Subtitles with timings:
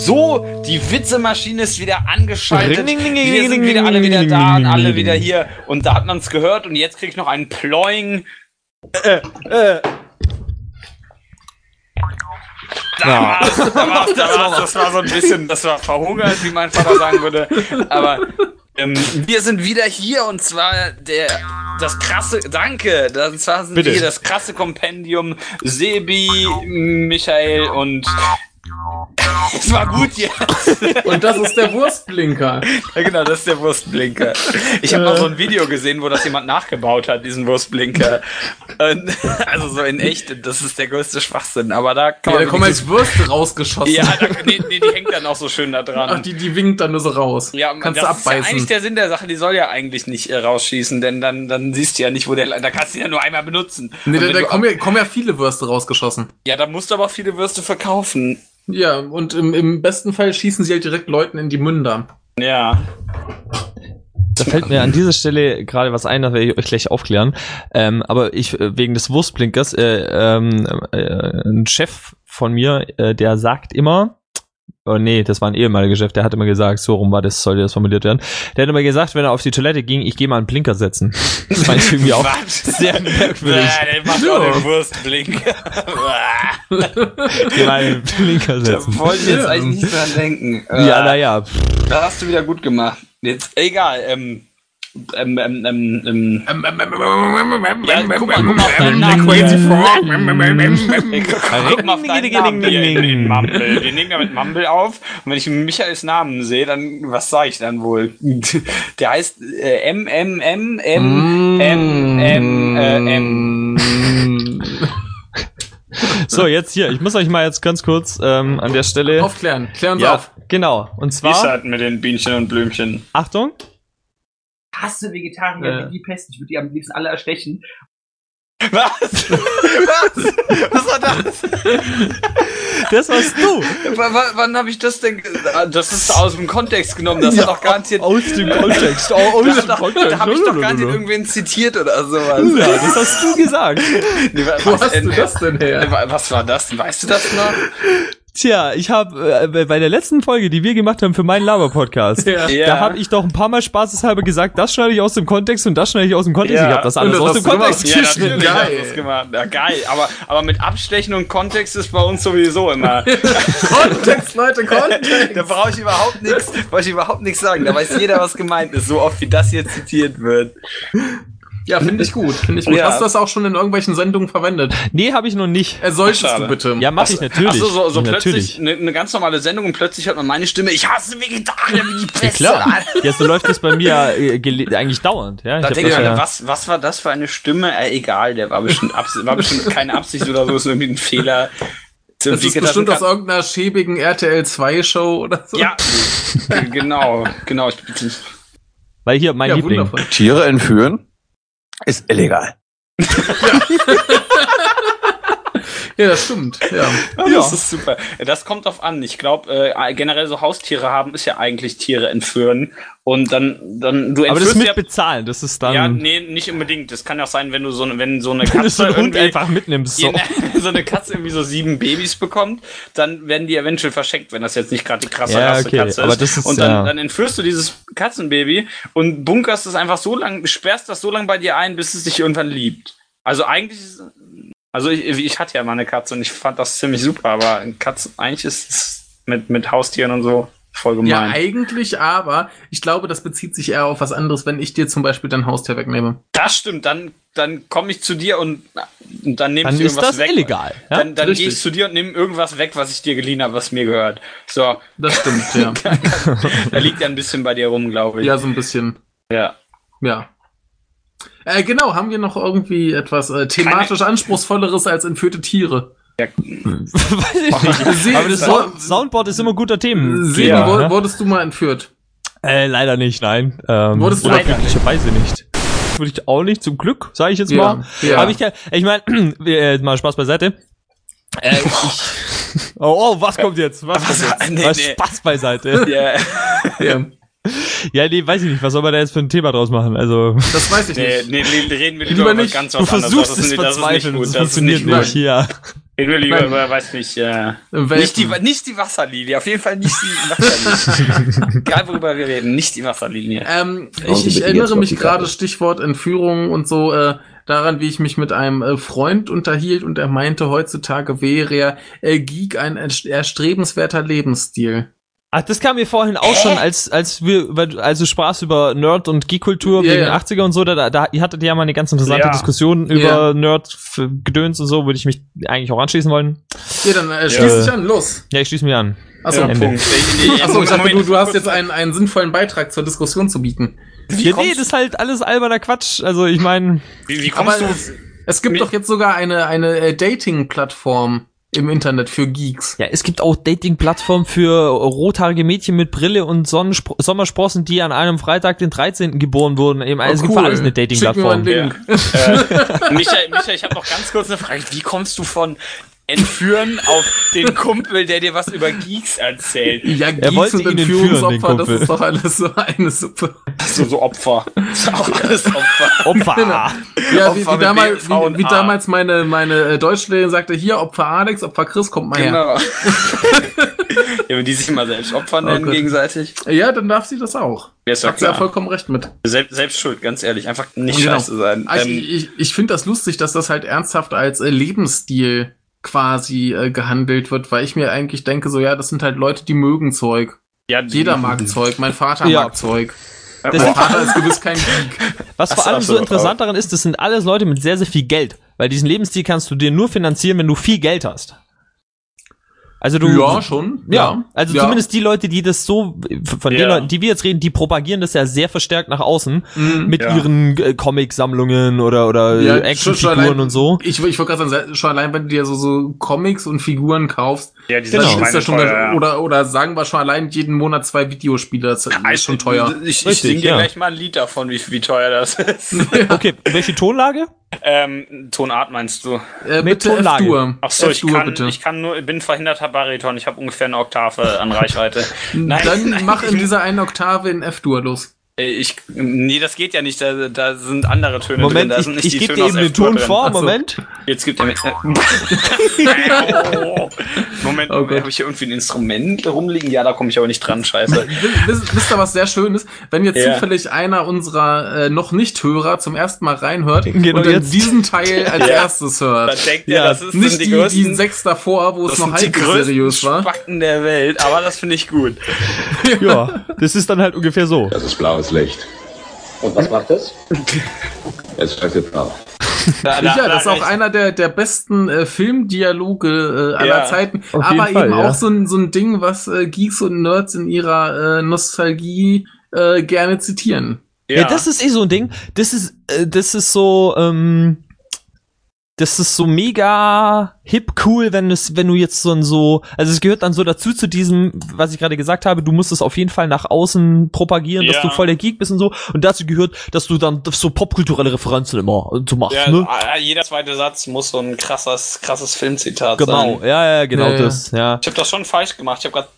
[0.00, 2.86] So, die Witzemaschine ist wieder angeschaltet.
[2.86, 5.46] Wir sind wieder alle wieder da und alle wieder hier.
[5.66, 8.24] Und da hat man es gehört und jetzt krieg ich noch einen Ploing.
[9.04, 9.82] Äh, äh.
[12.98, 14.56] Da war's, da war's, da war's.
[14.56, 17.46] Das war so ein bisschen, das war verhungert, wie mein Vater sagen würde.
[17.90, 18.20] Aber
[18.78, 18.94] ähm,
[19.26, 21.28] wir sind wieder hier und zwar der
[21.78, 23.98] das krasse, danke, das war sind Bitte.
[24.00, 28.06] das krasse Kompendium Sebi, Michael und
[29.56, 31.06] es war gut jetzt.
[31.06, 32.60] Und das ist der Wurstblinker.
[32.94, 34.32] Ja, genau, das ist der Wurstblinker.
[34.82, 38.20] Ich habe noch so ein Video gesehen, wo das jemand nachgebaut hat, diesen Wurstblinker.
[38.78, 39.10] Und,
[39.46, 41.72] also so in echt, das ist der größte Schwachsinn.
[41.72, 43.92] Aber da kann Ja, man da kommen jetzt Würste rausgeschossen.
[43.94, 46.10] ja, da, nee, nee, die hängt dann auch so schön da dran.
[46.12, 47.50] Ach, die, die winkt dann nur so raus.
[47.54, 48.66] Ja, Kannst das du ist ja eigentlich abbeißen.
[48.68, 49.26] der Sinn der Sache.
[49.26, 52.34] Die soll ja eigentlich nicht äh, rausschießen, denn dann, dann siehst du ja nicht, wo
[52.34, 52.46] der.
[52.60, 53.92] Da kannst du ihn ja nur einmal benutzen.
[54.04, 56.28] nee, da, da kommen, ja, kommen ja viele Würste rausgeschossen.
[56.46, 58.38] ja, da musst du aber auch viele Würste verkaufen.
[58.72, 62.06] Ja, und im, im besten Fall schießen sie halt direkt Leuten in die Münder.
[62.38, 62.80] Ja.
[64.34, 67.34] Da fällt mir an dieser Stelle gerade was ein, das werde ich euch gleich aufklären.
[67.74, 73.14] Ähm, aber ich, äh, wegen des Wurstblinkers, äh, ähm, äh, ein Chef von mir, äh,
[73.14, 74.19] der sagt immer,
[74.90, 77.42] oh nee, das war ein ehemaliger Chef, der hat immer gesagt, so rum war das,
[77.42, 78.20] sollte das formuliert werden.
[78.56, 80.74] Der hat immer gesagt, wenn er auf die Toilette ging, ich gehe mal einen Blinker
[80.74, 81.14] setzen.
[81.48, 82.62] Das fand ich irgendwie auch Was?
[82.62, 83.64] sehr merkwürdig.
[83.64, 85.54] Ja, der macht auch den Wurstblinker.
[87.56, 88.98] Geh mal einen Blinker da setzen.
[88.98, 90.66] wollte ich jetzt eigentlich nicht dran denken.
[90.70, 91.44] Ja, naja.
[91.88, 92.98] Da hast du wieder gut gemacht.
[93.22, 94.46] Jetzt, egal, ähm.
[95.14, 95.64] Ähm, ähm,
[96.04, 96.42] ähm.
[96.46, 96.52] Ja,
[98.18, 99.26] guck mal, guck mal auf deinen Namen.
[99.26, 99.86] Crazy Frog.
[100.02, 103.82] Ey, Guck mal auf deinen Namen hier in, in Mumble.
[103.82, 105.00] Wir nehmen ja mit Mumble auf.
[105.24, 108.14] Und wenn ich Michaels Namen sehe, dann, was sage ich dann wohl?
[108.98, 114.62] Der heißt äh, M, M, M, M, M, M, äh, M.
[116.28, 119.24] So, jetzt hier, ich muss euch mal jetzt ganz kurz ähm, an der Stelle.
[119.24, 119.68] Aufklären.
[119.74, 120.30] Klär uns ja, auf.
[120.48, 120.88] genau.
[120.96, 123.04] Und Wie zwar, halt mit den Bienchen und Blümchen.
[123.12, 123.50] Achtung,
[124.82, 125.86] hasse Vegetarier Ja.
[125.86, 126.28] wie die Pest.
[126.30, 127.62] Ich würde die am liebsten alle erstechen.
[128.72, 128.90] Was?
[129.30, 130.34] Was?
[130.70, 131.42] Was war das?
[132.90, 133.62] das warst du.
[133.62, 133.96] W
[134.34, 135.22] wann habe ich das denn?
[135.54, 137.22] Ah, Das ist aus dem Kontext genommen.
[137.22, 138.02] Das hat doch garantiert.
[138.02, 139.10] Aus dem Kontext.
[139.14, 142.42] aus hat doch, da habe ich doch garantiert irgendwen zitiert oder sowas.
[142.58, 143.80] Ja, das hast du gesagt.
[144.34, 145.90] Nee, Wo was, hast du das denn her?
[145.90, 146.76] wa- Was war das?
[146.76, 147.54] Weißt du das noch?
[148.32, 152.26] Tja, ich habe äh, bei der letzten Folge, die wir gemacht haben für meinen Laber-Podcast,
[152.26, 152.48] Ja.
[152.48, 152.66] Ja.
[152.66, 155.66] da habe ich doch ein paar Mal spaßeshalber gesagt, das schneide ich aus dem Kontext
[155.66, 156.62] und das schneide ich aus dem Kontext.
[156.62, 156.68] Ja.
[156.68, 157.96] Ich habe das alles das aus dem Kontext gemacht.
[157.96, 158.38] Ja, geschnitten.
[158.38, 158.78] natürlich Geil.
[158.84, 159.28] das gemacht.
[159.32, 159.74] Ja, geil.
[159.88, 163.04] Aber, aber mit Abstechen und Kontext ist bei uns sowieso immer.
[163.82, 165.10] Kontext, Leute, Kontext.
[165.34, 167.64] da brauche ich überhaupt nichts, brauche ich überhaupt nichts sagen.
[167.64, 170.54] Da weiß jeder, was gemeint ist, so oft wie das hier zitiert wird.
[171.70, 172.34] Ja, finde ich gut.
[172.34, 172.76] Finde ich gut.
[172.76, 172.86] Ja.
[172.88, 174.74] Hast du das auch schon in irgendwelchen Sendungen verwendet?
[174.92, 175.82] Nee, habe ich noch nicht.
[175.82, 176.42] Äh, solltest Schade.
[176.42, 176.76] du bitte.
[176.80, 177.48] Ja, mache ich natürlich.
[177.50, 178.22] Ach so, so, so natürlich.
[178.22, 180.70] plötzlich eine, eine ganz normale Sendung und plötzlich hört man meine Stimme.
[180.72, 182.36] Ich hasse Vegetarier wie die Ja, Pest.
[182.36, 182.78] klar.
[183.02, 184.40] Ja, so läuft das bei mir äh,
[184.76, 185.42] eigentlich dauernd.
[185.44, 187.72] Ja, ich Da hab denke ich ja- was, was war das für eine Stimme?
[187.76, 190.96] Äh, egal, der war bestimmt, Abs war bestimmt keine Absicht oder so, ist irgendwie ein
[190.96, 191.50] Fehler.
[192.22, 195.56] Das ist bestimmt aus irgendeiner schäbigen RTL 2 Show oder so.
[195.58, 195.74] Ja,
[196.70, 197.68] genau, genau.
[197.70, 197.76] Ich,
[199.04, 199.78] Weil hier mein ja Liebling.
[199.80, 200.04] wundervoll.
[200.10, 201.06] Tiere entführen
[201.86, 202.56] ist illegal.
[203.00, 203.58] Ja,
[206.08, 206.58] das stimmt.
[206.70, 206.88] Ja.
[207.26, 207.34] ja.
[207.34, 207.96] Das ist super.
[208.18, 209.02] Das kommt drauf an.
[209.02, 212.72] Ich glaube, äh, generell so Haustiere haben ist ja eigentlich Tiere entführen.
[213.02, 216.50] Und dann, dann du Aber das mit ja, bezahlen, das ist dann, ja, nee, nicht
[216.50, 216.92] unbedingt.
[216.92, 218.70] Das kann ja auch sein, wenn du so, eine- wenn so eine wenn du Katze
[218.70, 219.96] so einen Hund irgendwie- einfach mitnimmst.
[219.96, 220.12] So.
[220.60, 222.62] so eine Katze irgendwie so sieben Babys bekommt,
[222.94, 225.88] dann werden die eventuell verschenkt, wenn das jetzt nicht gerade die krasse Ja, okay, Katze
[225.88, 225.98] ist.
[225.98, 226.84] aber das ist, und dann, ja.
[226.84, 231.26] dann entführst du dieses Katzenbaby und bunkerst es einfach so lang, sperrst das so lang
[231.26, 232.96] bei dir ein, bis es dich irgendwann liebt.
[233.24, 234.02] Also eigentlich ist,
[234.72, 237.64] also ich, ich hatte ja mal eine Katze und ich fand das ziemlich super, aber
[237.78, 241.32] Katzen, eigentlich ist es mit, mit Haustieren und so voll ja, gemein.
[241.32, 245.02] eigentlich aber, ich glaube, das bezieht sich eher auf was anderes, wenn ich dir zum
[245.02, 246.22] Beispiel dein Haustier wegnehme.
[246.32, 248.62] das stimmt, dann, dann komme ich zu dir und,
[249.24, 250.30] und dann nehme Dann ich ist irgendwas das weg.
[250.30, 250.72] illegal.
[250.88, 250.98] Ja?
[250.98, 253.52] Dann, dann gehe ich zu dir und nehme irgendwas weg, was ich dir geliehen habe,
[253.54, 254.20] was mir gehört.
[254.46, 255.72] So, Das stimmt, ja.
[256.70, 258.26] da liegt ja ein bisschen bei dir rum, glaube ich.
[258.28, 258.96] ja, so ein bisschen.
[259.30, 259.56] ja.
[260.02, 260.30] Ja.
[261.44, 265.94] Äh, genau, haben wir noch irgendwie etwas äh, thematisch anspruchsvolleres als entführte Tiere?
[266.18, 268.16] Weiß ich nicht.
[268.16, 270.24] Aber das so- Sound- Soundboard ist immer guter Themen.
[270.26, 270.90] Sieben, Ja, wo, ne?
[270.90, 271.92] wurdest du mal entführt?
[272.42, 273.58] Äh, leider nicht, nein.
[273.68, 275.46] Ähm, Wurdest du glücklicherweise nicht.
[275.98, 277.86] Würde ich auch nicht, zum Glück, sage ich jetzt Ja, mal.
[278.02, 278.18] ja.
[278.18, 278.38] Aber ich,
[278.70, 279.02] ich meine,
[279.46, 280.54] äh, mal Spaß beiseite.
[281.40, 281.64] Äh, ich,
[282.76, 283.86] oh, oh, was kommt jetzt?
[283.86, 284.50] Was, Was- kommt jetzt?
[284.52, 284.92] nee, was nee.
[284.92, 285.86] Spaß beiseite.
[285.88, 287.04] Ja, Ja,
[287.94, 288.62] ja, nee, weiß ich nicht.
[288.62, 289.96] Was soll man da jetzt für ein Thema draus machen?
[289.96, 291.30] Also, das weiß ich nee, nicht.
[291.30, 292.52] nee, nee, reden wir lieber, Lieber nicht.
[292.52, 293.12] ganz du was anderes.
[293.14, 294.14] versuchst Das es ist, nicht- das ist nicht verzweifeln.
[294.16, 294.24] gut.
[294.26, 295.14] Das Das funktioniert nicht nicht.
[295.16, 295.48] Ja.
[295.98, 296.46] Reden wir lieber Nein.
[296.46, 299.36] über, weiß nicht, äh, nicht die, nicht die Wasserlinie.
[299.38, 301.60] Auf jeden Fall nicht die Wasserlinie.
[301.66, 303.44] Egal worüber wir reden, nicht die Wasserlinie.
[303.48, 305.26] Ähm, ich ich erinnere mich gerade.
[305.26, 307.16] Stichwort Entführung und so, äh,
[307.46, 311.78] daran, wie ich mich mit einem äh, Freund unterhielt und er meinte, heutzutage wäre er
[312.02, 314.90] äh, Geek ein erst- erstrebenswerter Lebensstil.
[315.32, 318.74] Ach, das kam mir vorhin auch schon, als, als wir, über- als du sprachst über
[318.74, 320.16] Nerd- und Geek-Kultur Ja, wegen ja.
[320.16, 322.30] 80er und so, da, da, ihr hattet ja mal eine ganz interessante Ja.
[322.32, 323.34] Diskussion über Ja.
[323.34, 326.38] Nerd-Gedöns und so, würde ich mich eigentlich auch anschließen wollen.
[326.84, 327.60] Ja, dann äh, schließ Ja.
[327.62, 328.26] dich an, los.
[328.32, 328.96] Ja, ich schließe mich an.
[329.22, 329.66] Achso, Ja, Ende.
[329.66, 329.82] Punkt.
[330.42, 333.78] Achso, ich dachte, du, du hast jetzt einen, einen sinnvollen Beitrag zur Diskussion zu bieten.
[334.08, 336.02] Wie Ja, nee, das ist halt alles alberner Quatsch.
[336.02, 337.64] Also ich meine, Wie, wie Aber kommst du?
[337.66, 337.92] es,
[338.26, 342.76] es gibt doch jetzt sogar eine, eine äh, Dating-Plattform im Internet für Geeks.
[342.78, 347.90] ja, es gibt auch Dating-Plattformen für rothaarige Mädchen mit Brille und Sonnenspro Sommersprossen, die an
[347.90, 349.18] einem Freitag, den 13.
[349.18, 349.82] geboren wurden.
[349.82, 351.42] Eben, also es gibt für alles eine Dating-Plattform.
[351.42, 351.74] Link.
[351.88, 354.62] Äh, Michael, Michael, ich habe noch ganz kurz eine Frage.
[354.70, 355.56] Wie kommst du von
[356.10, 357.04] Entführen auf
[357.34, 359.84] den Kumpel, der dir was über Geeks erzählt?
[359.84, 363.34] Ja, Geeks wollte und ihn entführen, den Entführungsopfer, das ist doch alles so eine Suppe.
[363.66, 364.44] So, so Opfer.
[364.54, 366.06] Das ist auch alles Opfer.
[366.06, 366.36] Opfer!
[366.38, 366.72] Ja,
[367.14, 371.06] wie, Opfer wie, mit damals, wie, wie damals meine, meine äh, Deutschlehrerin sagte, hier, Opfer
[371.06, 372.30] Alex, Opfer Chris, kommt mal her.
[372.30, 372.58] Genau.
[374.28, 375.74] ja, wenn die sich immer selbst Opfer nennen Gott.
[375.74, 376.34] gegenseitig.
[376.46, 377.70] Ja, dann darf sie das auch.
[377.86, 379.08] Ja, ist ja Hat sie ja vollkommen recht mit.
[379.24, 380.48] Selbst, selbst schuld, ganz ehrlich.
[380.48, 381.12] Einfach nicht Genau.
[381.12, 381.66] scheiße sein.
[381.68, 385.54] Also Ähm, ich ich, ich finde das lustig, dass das halt ernsthaft als äh, Lebensstil
[385.82, 389.44] quasi äh, gehandelt wird, weil ich mir eigentlich denke, so ja, das sind halt Leute,
[389.44, 390.38] die mögen Zeug.
[390.70, 391.78] ja, die- Jeder mag Zeug.
[391.78, 392.44] Mein Vater Ja.
[392.44, 392.94] mag Zeug.
[393.42, 394.98] Das Mein Vater ist gewiss kein Geek.
[395.38, 398.02] Was vor allem so, interessant daran ist, das sind alles Leute mit sehr, sehr viel
[398.02, 398.36] Geld.
[398.58, 401.36] Weil diesen Lebensstil kannst du dir nur finanzieren, wenn du viel Geld hast.
[402.82, 403.08] Also du.
[403.08, 403.82] ja, schon.
[403.90, 404.62] Ja, also ja.
[404.62, 405.98] zumindest die Leute, die das so,
[406.40, 406.68] von den Ja.
[406.68, 409.86] Leuten, die wir jetzt reden, die propagieren das ja sehr verstärkt nach außen Mhm.
[409.86, 410.16] mit Ja.
[410.16, 413.78] ihren äh, Comic-Sammlungen oder, oder Ja, Actionfiguren und so.
[413.82, 417.06] Ich, ich wollte gerade sagen, schon allein, wenn du dir so, so Comics und Figuren
[417.06, 418.02] kaufst, Ja, die Genau.
[418.08, 418.92] sind ist ja schon, ja.
[418.92, 422.74] oder, oder sagen wir schon allein jeden Monat zwei Videospiele, das ist schon teuer.
[422.82, 423.56] Ich, ich Richtig, singe dir ja.
[423.56, 425.74] gleich mal ein Lied davon, wie, wie teuer das ist.
[426.10, 427.26] Okay, welche Tonlage?
[427.62, 429.20] ähm, Tonart meinst du?
[429.46, 430.24] Äh, Mit bitte Tonlage.
[430.24, 430.54] F-Dur.
[430.60, 431.46] Ach so, ich kann, bitte.
[431.48, 433.16] ich kann nur, bin verhinderter Bariton.
[433.16, 435.04] Ich habe ungefähr eine Oktave an Reichweite.
[435.32, 438.14] Nein, Dann nein, mach in dieser einen Oktave in F-Dur los.
[438.38, 440.00] Äh, ich, nee, das geht ja nicht.
[440.00, 441.42] Da, da sind andere Töne drin.
[441.42, 443.40] Moment, Da ich, sind nicht ich die gebe dir eben den Ton vor, Ach so.
[443.40, 443.76] Moment.
[444.06, 444.54] Jetzt gibt er mir.
[446.56, 446.88] oh.
[447.42, 448.00] Moment, Oh Gott.
[448.00, 449.70] habe ich hier irgendwie ein Instrument rumliegen?
[449.70, 451.06] Ja, da komme ich aber nicht dran, scheiße.
[451.46, 452.68] Wisst, wisst ihr, was sehr schön ist?
[452.90, 453.34] Wenn jetzt Ja.
[453.34, 457.52] zufällig einer unserer äh, noch nicht Hörer zum ersten Mal reinhört Genau und dann jetzt.
[457.52, 458.54] diesen Teil als Ja.
[458.54, 459.46] erstes Da hört.
[459.46, 462.00] denkt Ja, er, das ist Nicht die, die, die, größten, sechs davor, wo es das
[462.06, 463.22] noch die größten seriös war.
[463.22, 465.16] Spacken der Welt, aber das finde ich gut.
[466.00, 467.68] Ja, das ist dann halt ungefähr so.
[467.70, 468.66] Das ist blaues Licht.
[469.42, 470.14] Und was macht das?
[471.36, 472.12] Es schaltet blau.
[472.82, 476.08] Da, Ja, das ist auch einer der, der besten äh, Filmdialoge
[476.54, 477.22] äh, aller Ja, Zeiten.
[477.32, 478.08] Aber Fall, eben ja.
[478.10, 482.26] auch so ein, so ein Ding, was äh, Geeks und Nerds in ihrer äh, Nostalgie
[482.52, 483.78] äh, gerne zitieren.
[484.10, 484.24] Ja.
[484.24, 485.10] das ist eh so ein Ding.
[485.32, 487.64] Das ist, äh, das ist so, ähm,
[488.80, 492.90] das ist so mega hip cool, wenn es, wenn du jetzt so ein so, also
[492.90, 495.82] es gehört dann so dazu zu diesem, was ich gerade gesagt habe, du musst es
[495.82, 497.82] auf jeden Fall nach außen propagieren, dass Ja.
[497.82, 498.72] du voll der Geek bist und so.
[498.94, 502.66] Und dazu gehört, dass du dann so popkulturelle Referenzen immer so machst, Ja, ne?
[502.68, 506.48] ah, jeder zweite Satz muss so ein krasses, krasses Filmzitat Genau, sein.
[506.48, 507.18] ja, ja, genau Ja, ja.
[507.22, 507.78] das, ja.
[507.80, 508.78] Ich habe das schon falsch gemacht.
[508.80, 509.08] Ich habe gerade.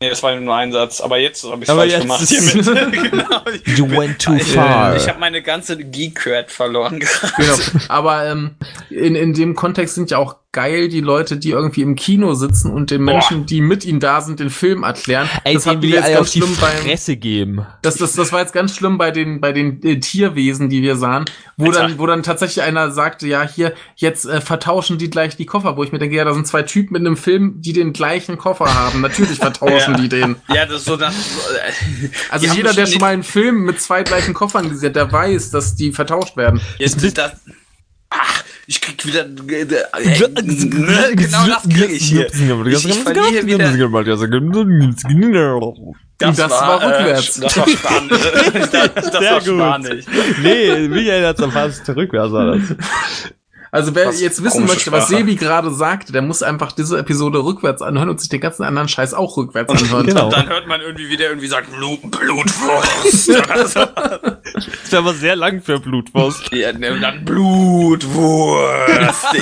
[0.00, 2.28] Nee, das war nur ein Satz, aber jetzt habe ich Aber falsch jetzt gemacht.
[2.28, 3.10] Hiermit.
[3.10, 3.42] genau.
[3.64, 4.96] You went too Ich, far.
[4.96, 7.32] ich habe meine ganze Geek-Cred verloren gerade.
[7.36, 7.56] Genau.
[7.88, 8.56] Aber ähm,
[8.90, 12.70] in, in dem Kontext sind ja auch geil die Leute, die irgendwie im Kino sitzen
[12.70, 15.28] und den Menschen, die mit ihnen da sind, den Film erklären.
[15.44, 17.66] Ey, das wir ich jetzt ganz schlimm beim, Fresse geben.
[17.82, 20.96] das, das, das war jetzt ganz schlimm bei den, bei den äh, Tierwesen, die wir
[20.96, 21.26] sahen,
[21.58, 21.80] wo Alter.
[21.80, 25.76] dann, wo dann tatsächlich einer sagte, ja, hier, jetzt äh, vertauschen die gleich die Koffer,
[25.76, 28.38] wo ich mir denke, ja, da sind zwei Typen mit einem Film, die den gleichen
[28.38, 29.00] Koffer haben.
[29.00, 30.00] Natürlich vertauschen Ja.
[30.00, 30.36] die den.
[30.48, 31.14] Ja, das ist so das.
[31.14, 35.10] äh, Also jeder, der schon mal einen Film mit zwei gleichen Koffern gesehen hat, der
[35.12, 36.60] weiß, dass die vertauscht werden.
[36.78, 37.32] Jetzt ist das.
[38.10, 39.26] Ach, ich krieg wieder.
[39.26, 42.26] Äh, äh, ne, genau das krieg ich hier.
[42.26, 43.72] Ich, ich verliere wieder.
[46.18, 47.40] Das war äh, rückwärts.
[47.40, 48.20] Das war Spanisch.
[48.52, 49.46] das das Sehr war gut.
[49.48, 50.04] Spanisch.
[50.42, 51.88] Nee, Michael hat's erfasst.
[51.88, 52.62] Rückwärts war das.
[53.74, 55.16] Also wer Was jetzt wissen möchte, was Sprache.
[55.16, 58.86] Sebi gerade sagte, der muss einfach diese Episode rückwärts anhören und sich den ganzen anderen
[58.86, 60.06] Scheiß auch rückwärts anhören.
[60.06, 60.30] Genau.
[60.30, 63.32] Dann hört man irgendwie, wie der irgendwie sagt, Blut, Blutwurst.
[64.52, 66.42] Das wäre aber sehr lang für Blutwurst.
[66.54, 69.26] Ja, ne, dann Blutwurst.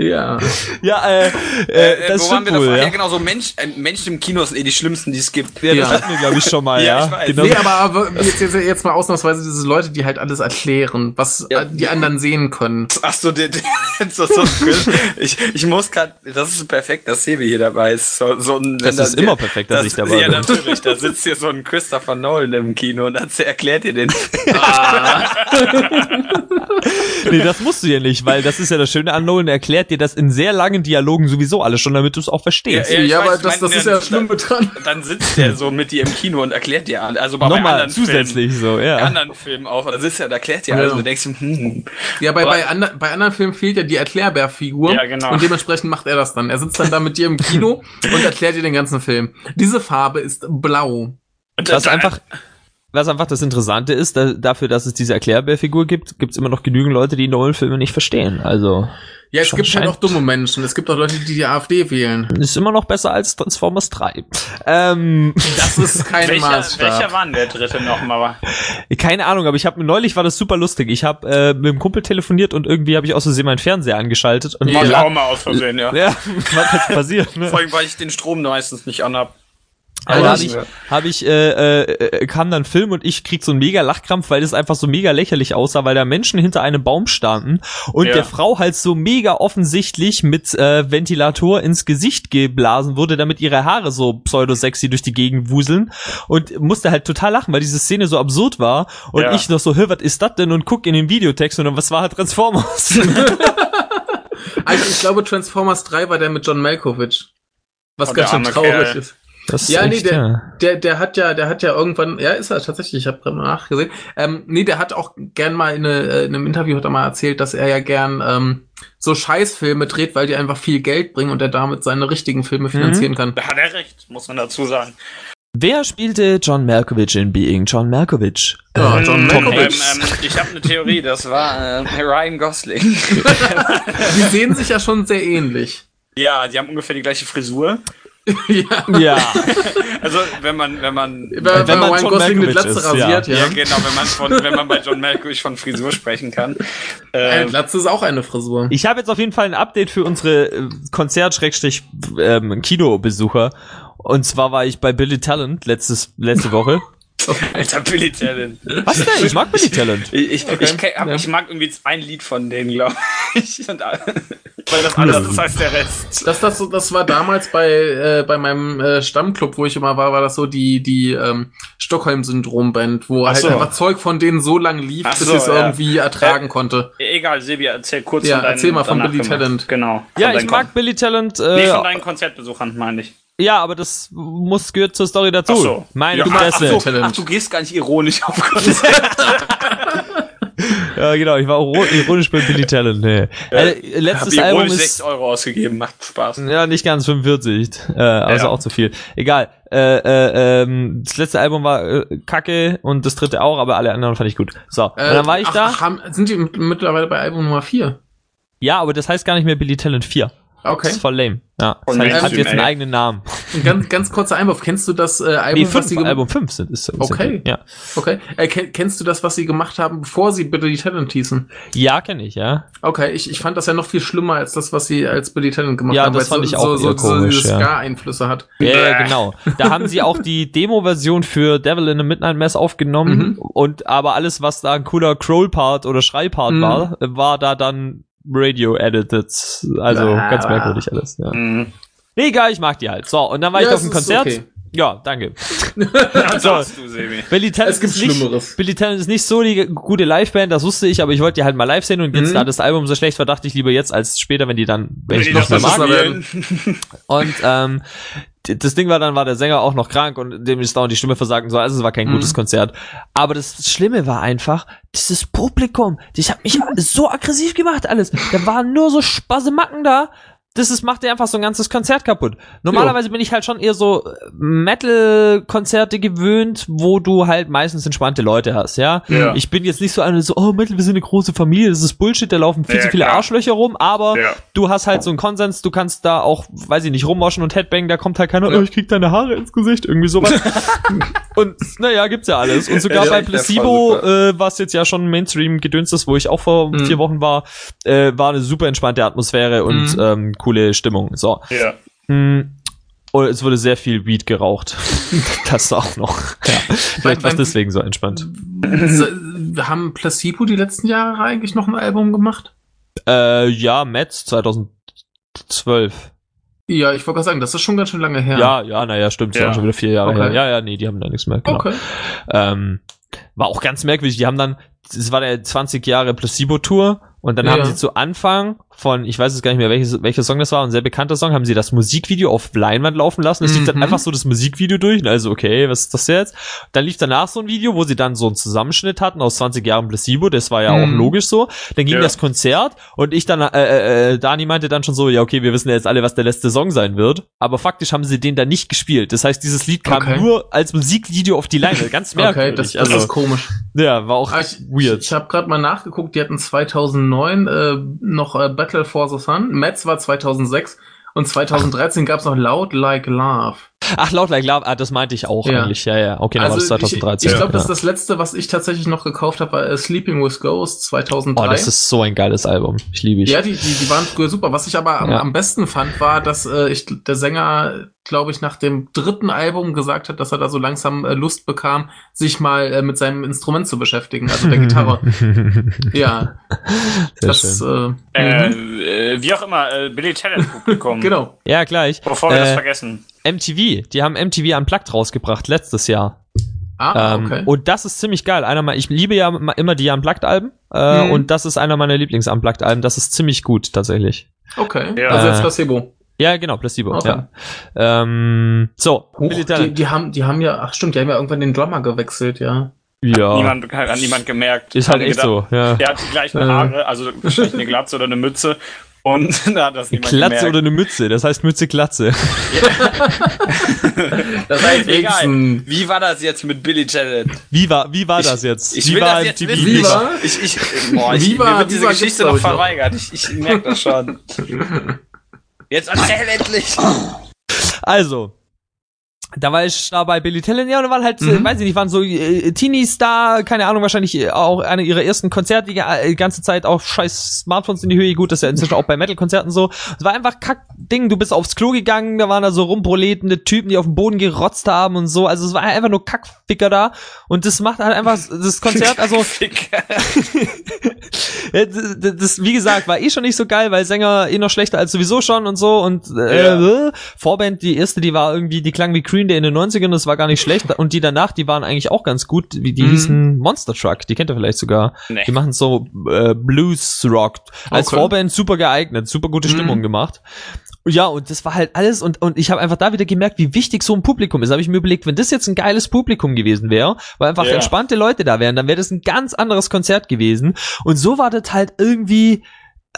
[0.00, 0.38] Ja.
[0.80, 1.26] Ja, äh,
[1.66, 2.68] äh, das wo waren wir davon?
[2.68, 2.88] wohl, Ja, ja.
[2.88, 5.60] genau, so Mensch, äh, Menschen im Kino sind eh die schlimmsten, die es gibt.
[5.60, 5.94] Ja, das Ja.
[5.96, 7.04] hatten wir, glaube ich, schon mal, Ja, ja.
[7.06, 7.26] ich weiß.
[7.26, 7.42] Genau.
[7.42, 11.48] Nee, aber, aber jetzt, jetzt, jetzt mal ausnahmsweise diese Leute, die halt alles erklären, was
[11.50, 11.62] Ja.
[11.62, 12.86] äh, die anderen sehen können.
[13.02, 13.60] Ach so, der, der,
[14.08, 14.44] so, so
[15.16, 18.18] ich, ich muss gerade, das ist perfekt, dass Sebi hier dabei ist.
[18.18, 20.40] So, so ein, Das ist da- immer perfekt, dass ich dabei Ja, bin.
[20.42, 20.80] natürlich.
[20.80, 24.08] Da sitzt hier so ein Christopher Nolan im Kino und dann erklärt ihr den.
[27.30, 29.54] Nee, das musst du ja nicht, weil das ist ja das Schöne an Nolan, er
[29.54, 32.90] erklärt dir das in sehr langen Dialogen sowieso alles schon, damit du es auch verstehst.
[32.90, 34.70] Ja, Ja, aber weiß, das, ich das mein, ist ja ja, das Schlimme dran.
[34.84, 37.20] Dann sitzt der so mit dir im Kino und erklärt dir alles.
[37.20, 38.96] Also bei, Nochmal anderen zusätzlich so, Filmen, ja.
[38.98, 39.90] anderen Filmen auch.
[39.90, 40.80] Da sitzt er, da erklärt dir Ja.
[40.80, 41.84] alles und du denkst, hm,
[42.20, 44.94] Ja, bei, Aber- bei, ander, bei anderen Filmen fehlt ja die Erklärbärfigur.
[44.94, 45.32] Ja, genau.
[45.32, 46.50] Und dementsprechend macht er das dann.
[46.50, 49.34] Er sitzt dann da mit dir im Kino und erklärt dir den ganzen Film.
[49.56, 51.14] Diese Farbe ist blau.
[51.68, 52.20] Was einfach,
[52.92, 56.48] was einfach das Interessante ist, da, dafür, dass es diese Erklärbärfigur gibt, gibt es immer
[56.48, 58.40] noch genügend Leute, die Nolan-Filme nicht verstehen.
[58.40, 58.88] Also,
[59.30, 60.64] Ja, es gibt halt auch dumme Menschen.
[60.64, 62.26] Es gibt auch Leute, die die AfD wählen.
[62.40, 64.24] ist immer noch besser als Transformers 3.
[64.64, 66.80] Ähm, Das ist kein welcher, Maßstab.
[66.98, 68.36] welcher war denn der dritte nochmal?
[68.96, 70.88] keine Ahnung, aber ich habe neulich war das super lustig.
[70.88, 73.98] Ich habe äh, mit dem Kumpel telefoniert und irgendwie habe ich aus Versehen meinen Fernseher
[73.98, 74.76] angeschaltet und Ja.
[74.76, 75.94] war Ich auch mal aus Versehen, ja.
[75.94, 76.16] ja,
[76.54, 77.48] was jetzt passiert, ne?
[77.48, 79.34] Vor allem, weil ich den Strom meistens nicht anhab.
[80.04, 80.56] Also Aber habe ich,
[80.90, 84.40] hab ich äh, äh, kam dann Film und ich krieg so einen mega Lachkrampf, weil
[84.40, 87.60] das einfach so mega lächerlich aussah, weil da Menschen hinter einem Baum standen
[87.92, 88.14] und Ja.
[88.14, 93.64] der Frau halt so mega offensichtlich mit äh, Ventilator ins Gesicht geblasen wurde, damit ihre
[93.64, 95.92] Haare so pseudo-sexy durch die Gegend wuseln
[96.26, 99.34] und musste halt total lachen, weil diese Szene so absurd war und Ja.
[99.34, 101.76] ich noch so, hör, was ist das denn und guck in den Videotext und dann,
[101.76, 102.98] was war halt Transformers?
[104.64, 107.28] Also ich glaube, Transformers 3 war der mit John Malkovich.
[107.96, 108.96] Was Oh, ganz schön traurig Kerl.
[108.98, 109.16] ist.
[109.48, 110.42] Das Ja, nee, der, ja.
[110.60, 113.34] der, der hat ja, der hat ja irgendwann, ja, ist er tatsächlich, ich habe gerade
[113.34, 113.90] mal nachgesehen.
[114.16, 116.90] Ähm, nee, der hat auch gern mal in, eine, äh, in einem Interview hat er
[116.90, 121.14] mal erzählt, dass er ja gern ähm, so Scheißfilme dreht, weil die einfach viel Geld
[121.14, 123.34] bringen und er damit seine richtigen Filme finanzieren kann.
[123.34, 124.92] Da hat er recht, muss man dazu sagen.
[125.56, 128.56] Wer spielte John Malkovich in Being John Malkovich?
[128.76, 129.80] Ja, John Ähm, Malkovich.
[129.94, 132.82] Ähm, ähm, ich habe eine Theorie, das war äh, Ryan Gosling.
[134.16, 135.84] Die sehen sich ja schon sehr ähnlich.
[136.16, 137.78] ja, die haben ungefähr die gleiche Frisur.
[138.48, 138.98] Ja.
[138.98, 139.16] Ja.
[140.00, 142.84] Also wenn man, wenn man Wenn, wenn wenn man Ryan John Gosling mit Glatze ist,
[142.84, 142.90] ja.
[142.90, 143.36] rasiert, ja.
[143.36, 143.48] ja.
[143.48, 146.56] genau, wenn man von, wenn man bei John Malkovich von Frisur sprechen kann.
[147.12, 148.68] Eine Ähm, Glatze ist auch eine Frisur.
[148.70, 153.50] Ich habe jetzt auf jeden Fall ein Update für unsere äh, Konzert-Kinobesucher.
[153.96, 156.80] Und zwar war ich bei Billy Talent letztes, letzte Woche.
[157.52, 158.58] Alter Billy Talent.
[158.84, 159.26] Was denn?
[159.26, 160.12] Ich mag Billy Talent.
[160.12, 161.14] Ich, ich, ich, kenn- hab, Ja.
[161.14, 162.94] ich mag irgendwie ein Lied von denen, glaube
[163.34, 163.68] ich.
[163.68, 163.80] Und,
[164.70, 166.26] weil das alles ist als der Rest.
[166.26, 170.12] Das, das, das war damals bei, äh, bei meinem äh, Stammclub, wo ich immer war,
[170.12, 173.48] war das so die, die ähm, Stockholm-Syndrom-Band, wo halt so.
[173.48, 175.54] einfach Zeug von denen so lang lief, Ach bis so, ich es ja.
[175.56, 176.92] irgendwie ertragen konnte.
[176.98, 179.20] Egal, Sebi, erzähl kurz Ja, von deinen erzähl mal von Billy.
[179.22, 179.68] Talent.
[179.68, 180.06] Genau.
[180.18, 181.36] Ja, ich mag Billy Talent.
[181.38, 183.14] Kon- Nee, Äh, von deinen Konzertbesuchern, meine ich.
[183.40, 185.52] Ja, aber das muss gehört zur Story dazu.
[185.54, 185.86] Ach so.
[185.94, 186.72] Meine ja, ach, Fresse.
[186.76, 188.88] ach, so, ach, du gehst gar nicht ironisch auf Konzerte.
[190.96, 191.36] Ja, genau.
[191.36, 193.00] Ich war iro- ironisch bei Billy Talent.
[193.00, 193.28] Nee.
[193.52, 196.38] Äh, Hab letztes Album ironisch ist 6 Euro ausgegeben, macht Spaß.
[196.48, 197.70] Ja, nicht ganz 45.
[197.94, 198.50] Äh, also Ja.
[198.50, 198.90] auch zu viel.
[199.14, 199.50] Egal.
[199.70, 203.92] Äh, äh, ähm, das letzte Album war äh, kacke und das dritte auch, aber alle
[203.92, 204.52] anderen fand ich gut.
[204.68, 205.66] So, und dann war ich ach, da.
[205.66, 208.00] Ach, haben, sind die mittlerweile bei Album Nummer 4?
[208.58, 210.32] Ja, aber das heißt gar nicht mehr Billy Talent 4.
[210.64, 210.78] Okay.
[210.88, 211.40] Das ist voll lame.
[211.60, 213.22] Ja, das heißt, hat Mainstream, jetzt einen eigenen Namen.
[213.52, 214.60] Ein ganz, ganz kurzer Einwurf.
[214.60, 217.00] Kennst du das äh, Album, Nee, was fünf, sie gem- Album 5 sind ist sind
[217.00, 217.42] Okay.
[217.44, 217.58] Ja,
[217.96, 218.18] Okay.
[218.36, 221.50] Äh, ken- kennst du das, was sie gemacht haben, bevor sie Billy Talent hießen?
[221.74, 222.66] ja kenne ich, ja.
[222.82, 225.50] Okay, ich, ich fand das ja noch viel schlimmer als das, was sie als Billy
[225.50, 227.50] Talent gemacht Ja, haben, das weil fand es ich so, auch so, so, komisch, diese
[227.54, 227.58] ja.
[227.60, 228.46] Ska-Einflüsse hat.
[228.60, 229.34] Ja, ja, genau.
[229.58, 233.38] Da haben sie auch die Demo-Version für Devil in the Midnight Mass aufgenommen Mhm.
[233.38, 236.60] und aber alles, was da ein cooler Crawl-Part oder Schrei-Part Mhm.
[236.62, 239.26] war, war da dann Radio-edited.
[239.80, 240.30] Also Ah.
[240.30, 241.16] ganz merkwürdig alles.
[241.18, 241.32] Ja.
[241.32, 241.72] Mhm.
[242.16, 243.06] Nee, egal, ich mag die halt.
[243.06, 244.26] So, und dann war Ja, ich auf dem Konzert.
[244.26, 244.42] okay.
[244.72, 245.32] Ja, danke.
[245.76, 247.22] Du, Sebi?
[247.30, 248.56] Billy Talent Es gibt ist nicht, Schlimmeres.
[248.56, 251.44] Billy Talent ist nicht so die gute Liveband, das wusste ich, aber ich wollte die
[251.44, 252.34] halt mal live sehen und jetzt Mhm.
[252.34, 254.88] da das Album so schlecht war, dachte ich lieber jetzt als später, wenn die dann,
[255.06, 255.78] wenn ich noch das mag.
[255.78, 256.78] mal spielen.
[257.06, 257.82] Und ähm,
[258.44, 260.96] das Ding war dann, war der Sänger auch noch krank und dem ist dauernd die
[260.96, 262.12] Stimme versagt und so, also es war kein Mhm.
[262.14, 262.72] gutes Konzert.
[263.14, 268.10] Aber das Schlimme war einfach, dieses Publikum, das hat mich so aggressiv gemacht alles.
[268.10, 270.10] Da waren nur so Spasemacken da.
[270.58, 272.36] Das ist, macht dir einfach so ein ganzes Konzert kaputt.
[272.62, 278.22] Normalerweise bin ich halt schon eher so äh, Metal-Konzerte gewöhnt, wo du halt meistens entspannte
[278.22, 279.02] Leute hast, ja.
[279.08, 279.34] Ja.
[279.34, 281.82] Ich bin jetzt nicht so eine so, oh Metal, wir sind eine große Familie, das
[281.82, 283.16] ist Bullshit, da laufen viel Ja, zu viele klar.
[283.16, 284.30] Arschlöcher rum, aber Ja.
[284.54, 287.54] du hast halt so einen Konsens, du kannst da auch, weiß ich nicht, rumwaschen und
[287.54, 290.32] Headbang, da kommt halt keiner, oh, ich krieg deine Haare ins Gesicht, irgendwie sowas.
[291.36, 292.68] und naja, gibt's ja alles.
[292.68, 296.70] Und sogar bei Placebo, äh, was jetzt ja schon Mainstream-Gedöns ist, wo ich auch vor
[296.72, 296.84] Mhm.
[296.86, 297.44] vier Wochen war,
[297.84, 300.00] äh, war eine super entspannte Atmosphäre und Mhm.
[300.00, 301.14] ähm, coole Stimmung.
[301.14, 301.40] So.
[301.50, 301.74] Ja.
[302.08, 302.52] Hm.
[303.12, 304.76] Und es wurde sehr viel Weed geraucht.
[305.50, 306.18] das auch noch.
[306.46, 306.54] Ja.
[306.74, 308.26] Vielleicht war es deswegen so entspannt.
[309.58, 312.54] Haben Placebo die letzten Jahre eigentlich noch ein Album gemacht?
[313.06, 316.12] Äh, ja, Metz 2012.
[316.70, 318.38] Ja, ich wollte gerade sagen, das ist schon ganz schön lange her.
[318.38, 319.34] Ja, ja, naja, stimmt.
[319.34, 319.46] Das Ja.
[319.46, 320.18] waren schon wieder vier Jahre Okay.
[320.20, 320.32] her.
[320.32, 321.40] Ja, ja, nee, die haben da nichts mehr.
[321.40, 321.58] Genau.
[321.58, 321.72] Okay.
[322.30, 322.80] Ähm,
[323.36, 324.18] war auch ganz merkwürdig.
[324.18, 324.56] Die haben dann,
[324.90, 327.52] es war der 20 Jahre Placebo-Tour und dann Ja.
[327.52, 330.52] haben sie zu Anfang von, ich weiß jetzt gar nicht mehr, welches, welcher Song das
[330.52, 333.42] war, ein sehr bekannter Song, haben sie das Musikvideo auf Leinwand laufen lassen.
[333.42, 333.82] Es lief dann Mhm.
[333.82, 335.00] einfach so das Musikvideo durch.
[335.02, 336.34] Und Also, okay, was ist das jetzt?
[336.70, 339.66] Dann lief danach so ein Video, wo sie dann so einen Zusammenschnitt hatten aus 20
[339.66, 340.28] Jahren Placebo.
[340.30, 340.96] Das war ja auch Mhm.
[340.96, 341.48] logisch so.
[341.74, 342.00] Dann ging Ja.
[342.00, 345.52] das Konzert und ich dann, äh, äh, Dani meinte dann schon so, ja, okay, wir
[345.52, 347.24] wissen ja jetzt alle, was der letzte Song sein wird.
[347.40, 349.12] Aber faktisch haben sie den dann nicht gespielt.
[349.12, 350.20] Das heißt, dieses Lied kam Okay.
[350.20, 351.90] nur als Musikvideo auf die Leinwand.
[351.90, 352.38] Ganz merkwürdig.
[352.48, 353.48] Okay, das, das also, ist komisch.
[353.74, 355.00] ja, war auch Ah, ich weird.
[355.00, 359.18] ich, ich habe gerade mal nachgeguckt, die hatten 2009 äh, noch äh, Battle for the
[359.18, 360.76] Sun, Metz war 2006
[361.14, 363.56] und 2013 gab's noch Loud Like Love.
[363.96, 365.62] Ach, laut like love, ah, das meinte ich auch Ja.
[365.62, 365.84] eigentlich.
[365.86, 366.20] Ja, ja.
[366.20, 367.30] Okay, dann war das Also ich, 2013.
[367.30, 367.72] ich glaube, das ja.
[367.72, 371.42] ist das letzte, was ich tatsächlich noch gekauft habe, war äh, Sleeping with Ghosts 2003.
[371.46, 372.76] Oh, das ist so ein geiles Album.
[372.92, 373.30] Ich liebe ich.
[373.30, 374.52] ja, die, die, die waren früher super.
[374.52, 375.20] Was ich aber am, Ja.
[375.20, 379.72] am besten fand, war, dass äh, ich, der Sänger, glaube ich, nach dem dritten Album
[379.72, 383.24] gesagt hat, dass er da so langsam äh, Lust bekam, sich mal äh, mit seinem
[383.24, 385.00] Instrument zu beschäftigen, also der Gitarre.
[385.94, 386.34] ja,
[387.20, 387.96] Sehr das, schön.
[388.14, 388.80] äh, Äh, mhm.
[388.80, 391.00] äh, wie auch immer, äh, Billy Talent Publikum.
[391.02, 391.38] genau.
[391.46, 392.02] Ja, gleich.
[392.02, 393.04] Bevor wir das Äh, vergessen.
[393.32, 396.24] MTV, die haben MTV Unplugged rausgebracht letztes Jahr.
[396.78, 397.42] Ah, Ähm, okay.
[397.44, 398.44] Und das ist ziemlich geil.
[398.44, 401.10] Einer meiner, ich liebe ja immer die Unplugged-Alben äh, Mhm.
[401.10, 402.82] und das ist einer meiner Lieblings-Unplugged-Alben.
[402.82, 404.28] Das ist ziemlich gut tatsächlich.
[404.56, 404.94] Okay.
[404.96, 405.08] Ja.
[405.08, 405.94] Also jetzt Äh, Placebo.
[406.20, 406.94] Ja, genau, Placebo.
[406.96, 407.08] Okay.
[407.08, 407.28] Ja.
[408.02, 411.40] Ähm, so, Huch, die, die haben, die haben ja, ach stimmt, die haben ja irgendwann
[411.40, 412.72] den Drummer gewechselt, ja.
[413.00, 414.74] Ja, Niemand, hat niemand gemerkt.
[414.74, 415.46] ist halt echt gedacht, so.
[415.54, 415.74] Ja.
[415.74, 416.40] Der hat die gleichen.
[416.44, 417.10] Haare, also
[417.52, 418.56] eine Glatze oder eine Mütze.
[419.02, 420.48] Und da hat das niemand Glatze gemerkt.
[420.48, 422.12] oder eine Mütze, das heißt Mütze Glatze.
[424.48, 425.26] Das heißt Egal.
[425.66, 427.32] Wie war das jetzt mit Billy Talent?
[427.50, 428.76] Wie war, wie war das jetzt?
[428.76, 429.66] Ich wie will war das jetzt wissen.
[429.66, 430.12] Wie war?
[430.22, 430.58] Ich, ich,
[430.94, 432.38] boah, ich, Wie war- mir wird diese Geschichte noch.
[432.38, 432.94] verweigert.
[432.94, 434.18] Ich, ich merke das schon.
[435.70, 436.76] Jetzt erzähl endlich.
[437.82, 438.37] Also,
[439.36, 441.44] da war ich da bei Billy Talent, ja, und da waren halt, äh, Mhm.
[441.44, 445.02] weiß ich nicht, waren so äh, Teenies da, keine Ahnung, wahrscheinlich äh, auch eine ihrer
[445.02, 448.42] ersten Konzerte, die äh, ganze Zeit auch scheiß Smartphones in die Höhe, gut, das ist
[448.42, 449.70] ja inzwischen auch bei Metal-Konzerten so.
[449.98, 453.68] Es war einfach Kack-Ding, du bist aufs Klo gegangen, da waren da so rumproletende Typen,
[453.68, 456.92] die auf dem Boden gerotzt haben und so, also es war einfach nur Kackficker da
[457.28, 459.16] und das macht halt einfach das Konzert, also
[461.52, 464.50] ja, das, das, wie gesagt, war eh schon nicht so geil, weil Sänger eh noch
[464.50, 468.72] schlechter als sowieso schon und so und äh, Vorband, die erste, die war irgendwie, die
[468.72, 471.32] klang wie Green Day in den 90ern, das war gar nicht schlecht und die danach,
[471.32, 472.90] die waren eigentlich auch ganz gut, wie die Mhm.
[472.90, 474.94] hießen Monster Truck, die kennt ihr vielleicht sogar.
[475.08, 475.24] Nee.
[475.26, 477.38] Die machen so äh, Blues Rock.
[477.70, 477.96] Als Okay.
[477.96, 479.52] Vorband super geeignet, super gute Mhm.
[479.52, 480.22] Stimmung gemacht.
[480.86, 483.52] Ja, und das war halt alles und, und ich habe einfach da wieder gemerkt, wie
[483.54, 484.50] wichtig so ein Publikum ist.
[484.50, 487.54] Habe ich mir überlegt, wenn das jetzt ein geiles Publikum gewesen wäre, weil einfach Ja.
[487.54, 490.54] entspannte Leute da wären, dann wäre das ein ganz anderes Konzert gewesen.
[490.84, 492.42] Und so war das halt irgendwie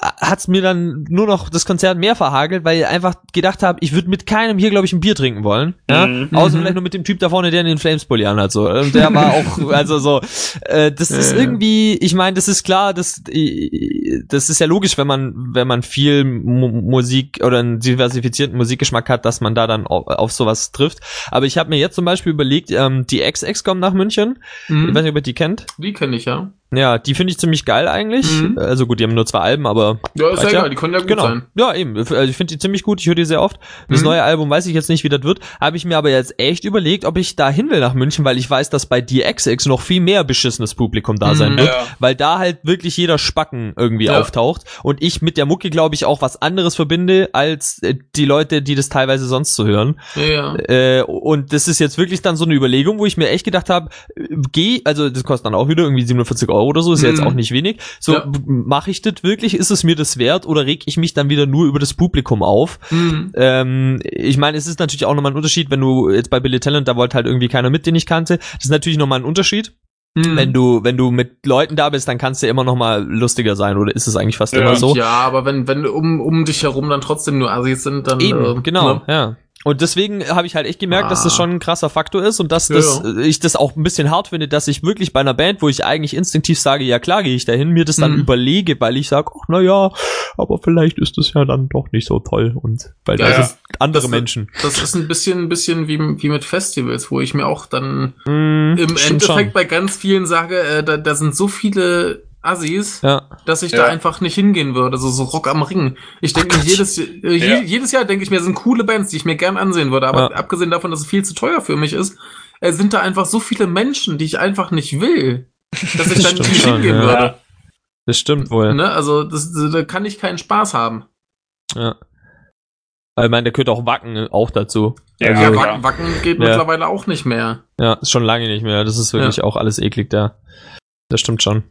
[0.00, 3.92] hat's mir dann nur noch das Konzert mehr verhagelt, weil ich einfach gedacht habe, ich
[3.92, 5.74] würde mit keinem hier, glaube ich, ein Bier trinken wollen.
[5.90, 6.06] Ja?
[6.06, 6.28] Mhm.
[6.32, 6.60] Außer Mhm.
[6.60, 8.50] vielleicht nur mit dem Typ da vorne, der den Flames-Pulli anhat.
[8.50, 8.70] So.
[8.70, 10.20] Und der war auch, also so,
[10.62, 14.96] äh, das ist irgendwie, ich meine, das ist klar, das, äh, das ist ja logisch,
[14.96, 19.66] wenn man, wenn man viel Mu Musik oder einen diversifizierten Musikgeschmack hat, dass man da
[19.66, 21.00] dann auf, auf sowas trifft.
[21.30, 24.38] Aber ich habe mir jetzt zum Beispiel überlegt, ähm, die XX kommen nach München.
[24.68, 24.94] Ich Mhm.
[24.94, 25.66] weiß nicht, ob ihr die kennt.
[25.78, 26.52] Die kenne ich ja.
[26.72, 28.30] Ja, die finde ich ziemlich geil eigentlich.
[28.30, 28.56] Mhm.
[28.58, 31.00] Also gut, die haben nur zwei Alben, aber Ja, ist ja egal, die können ja
[31.00, 31.22] gut genau.
[31.22, 31.42] sein.
[31.56, 31.96] Ja, eben.
[31.96, 33.00] Also ich finde die ziemlich gut.
[33.00, 33.58] Ich höre die sehr oft.
[33.88, 34.06] Das Mhm.
[34.06, 35.40] neue Album weiß ich jetzt nicht, wie das wird.
[35.60, 38.38] Habe ich mir aber jetzt echt überlegt, ob ich da hin will nach München, weil
[38.38, 41.58] ich weiß, dass bei DXX noch viel mehr beschissenes Publikum da sein Mhm.
[41.58, 41.68] wird.
[41.68, 41.86] Ja.
[41.98, 44.20] Weil da halt wirklich jeder Spacken irgendwie Ja.
[44.20, 44.62] auftaucht.
[44.84, 48.62] Und ich mit der Mucke, glaube ich, auch was anderes verbinde, als äh, die Leute,
[48.62, 49.98] die das teilweise sonst so hören.
[50.14, 50.56] Ja, ja.
[50.68, 53.70] Äh, und das ist jetzt wirklich dann so eine Überlegung, wo ich mir echt gedacht
[53.70, 53.88] habe,
[54.52, 57.20] geh, also das kostet dann auch wieder irgendwie 47 Euro oder so, ist ja jetzt
[57.20, 57.26] Mhm.
[57.26, 57.78] auch nicht wenig.
[58.00, 58.30] So, Ja.
[58.46, 59.54] mache ich das wirklich?
[59.54, 62.42] Ist es mir das wert oder reg ich mich dann wieder nur über das Publikum
[62.42, 62.78] auf?
[62.90, 63.32] Mhm.
[63.34, 66.60] Ähm, ich meine, es ist natürlich auch nochmal ein Unterschied, wenn du jetzt bei Billy
[66.60, 68.38] Talent, da wollte halt irgendwie keiner mit, den ich kannte.
[68.38, 69.72] Das ist natürlich nochmal ein Unterschied.
[70.18, 70.36] Hm.
[70.36, 73.54] Wenn du, wenn du mit Leuten da bist, dann kannst du immer noch mal lustiger
[73.54, 74.62] sein, oder ist es eigentlich fast Ja.
[74.62, 74.96] immer so?
[74.96, 78.18] Ja, aber wenn, wenn um, um dich herum dann trotzdem nur Assis sind, dann.
[78.18, 79.02] Eben, äh, genau, ne?
[79.06, 79.36] ja.
[79.62, 81.36] Und deswegen habe ich halt echt gemerkt, dass das Ah.
[81.36, 83.20] schon ein krasser Faktor ist und dass Ja, das, ja.
[83.20, 85.68] äh, ich das auch ein bisschen hart finde, dass ich wirklich bei einer Band, wo
[85.68, 88.20] ich eigentlich instinktiv sage, ja klar gehe ich dahin, mir das dann Mhm.
[88.20, 89.90] überlege, weil ich sage, ach na ja,
[90.38, 93.42] aber vielleicht ist das ja dann doch nicht so toll und weil Ja, da ja.
[93.42, 94.48] sind andere Das- Menschen.
[94.62, 98.14] Das ist ein bisschen, ein bisschen wie, wie mit Festivals, wo ich mir auch dann
[98.26, 103.28] Mhm, im Endeffekt bei ganz vielen sage, äh, da, da sind so viele Assis, Ja,
[103.44, 103.78] dass ich Ja.
[103.78, 104.96] da einfach nicht hingehen würde.
[104.98, 105.96] So, so Rock am Ring.
[106.20, 107.60] Ich denke mir jedes, äh, je, Ja.
[107.60, 110.08] jedes Jahr denke ich mir, sind coole Bands, die ich mir gern ansehen würde.
[110.08, 110.36] Aber Ja.
[110.36, 112.16] abgesehen davon, dass es viel zu teuer für mich ist,
[112.60, 116.32] äh, sind da einfach so viele Menschen, die ich einfach nicht will, dass ich dann
[116.36, 117.02] Stimmt nicht schon, hingehen ja.
[117.02, 117.34] würde.
[118.06, 118.74] das stimmt wohl.
[118.74, 118.90] Ne?
[118.90, 121.04] Also das, da kann ich keinen Spaß haben.
[121.74, 121.96] Ja.
[123.16, 124.94] Weil ich meine, der gehört auch Wacken auch dazu.
[125.20, 125.54] Ja, Also- Ja.
[125.56, 126.44] Wacken, Wacken geht Ja.
[126.48, 127.64] mittlerweile auch nicht mehr.
[127.78, 128.82] Ja, ist schon lange nicht mehr.
[128.84, 130.36] Das ist wirklich auch alles eklig da.
[131.10, 131.64] Das stimmt schon.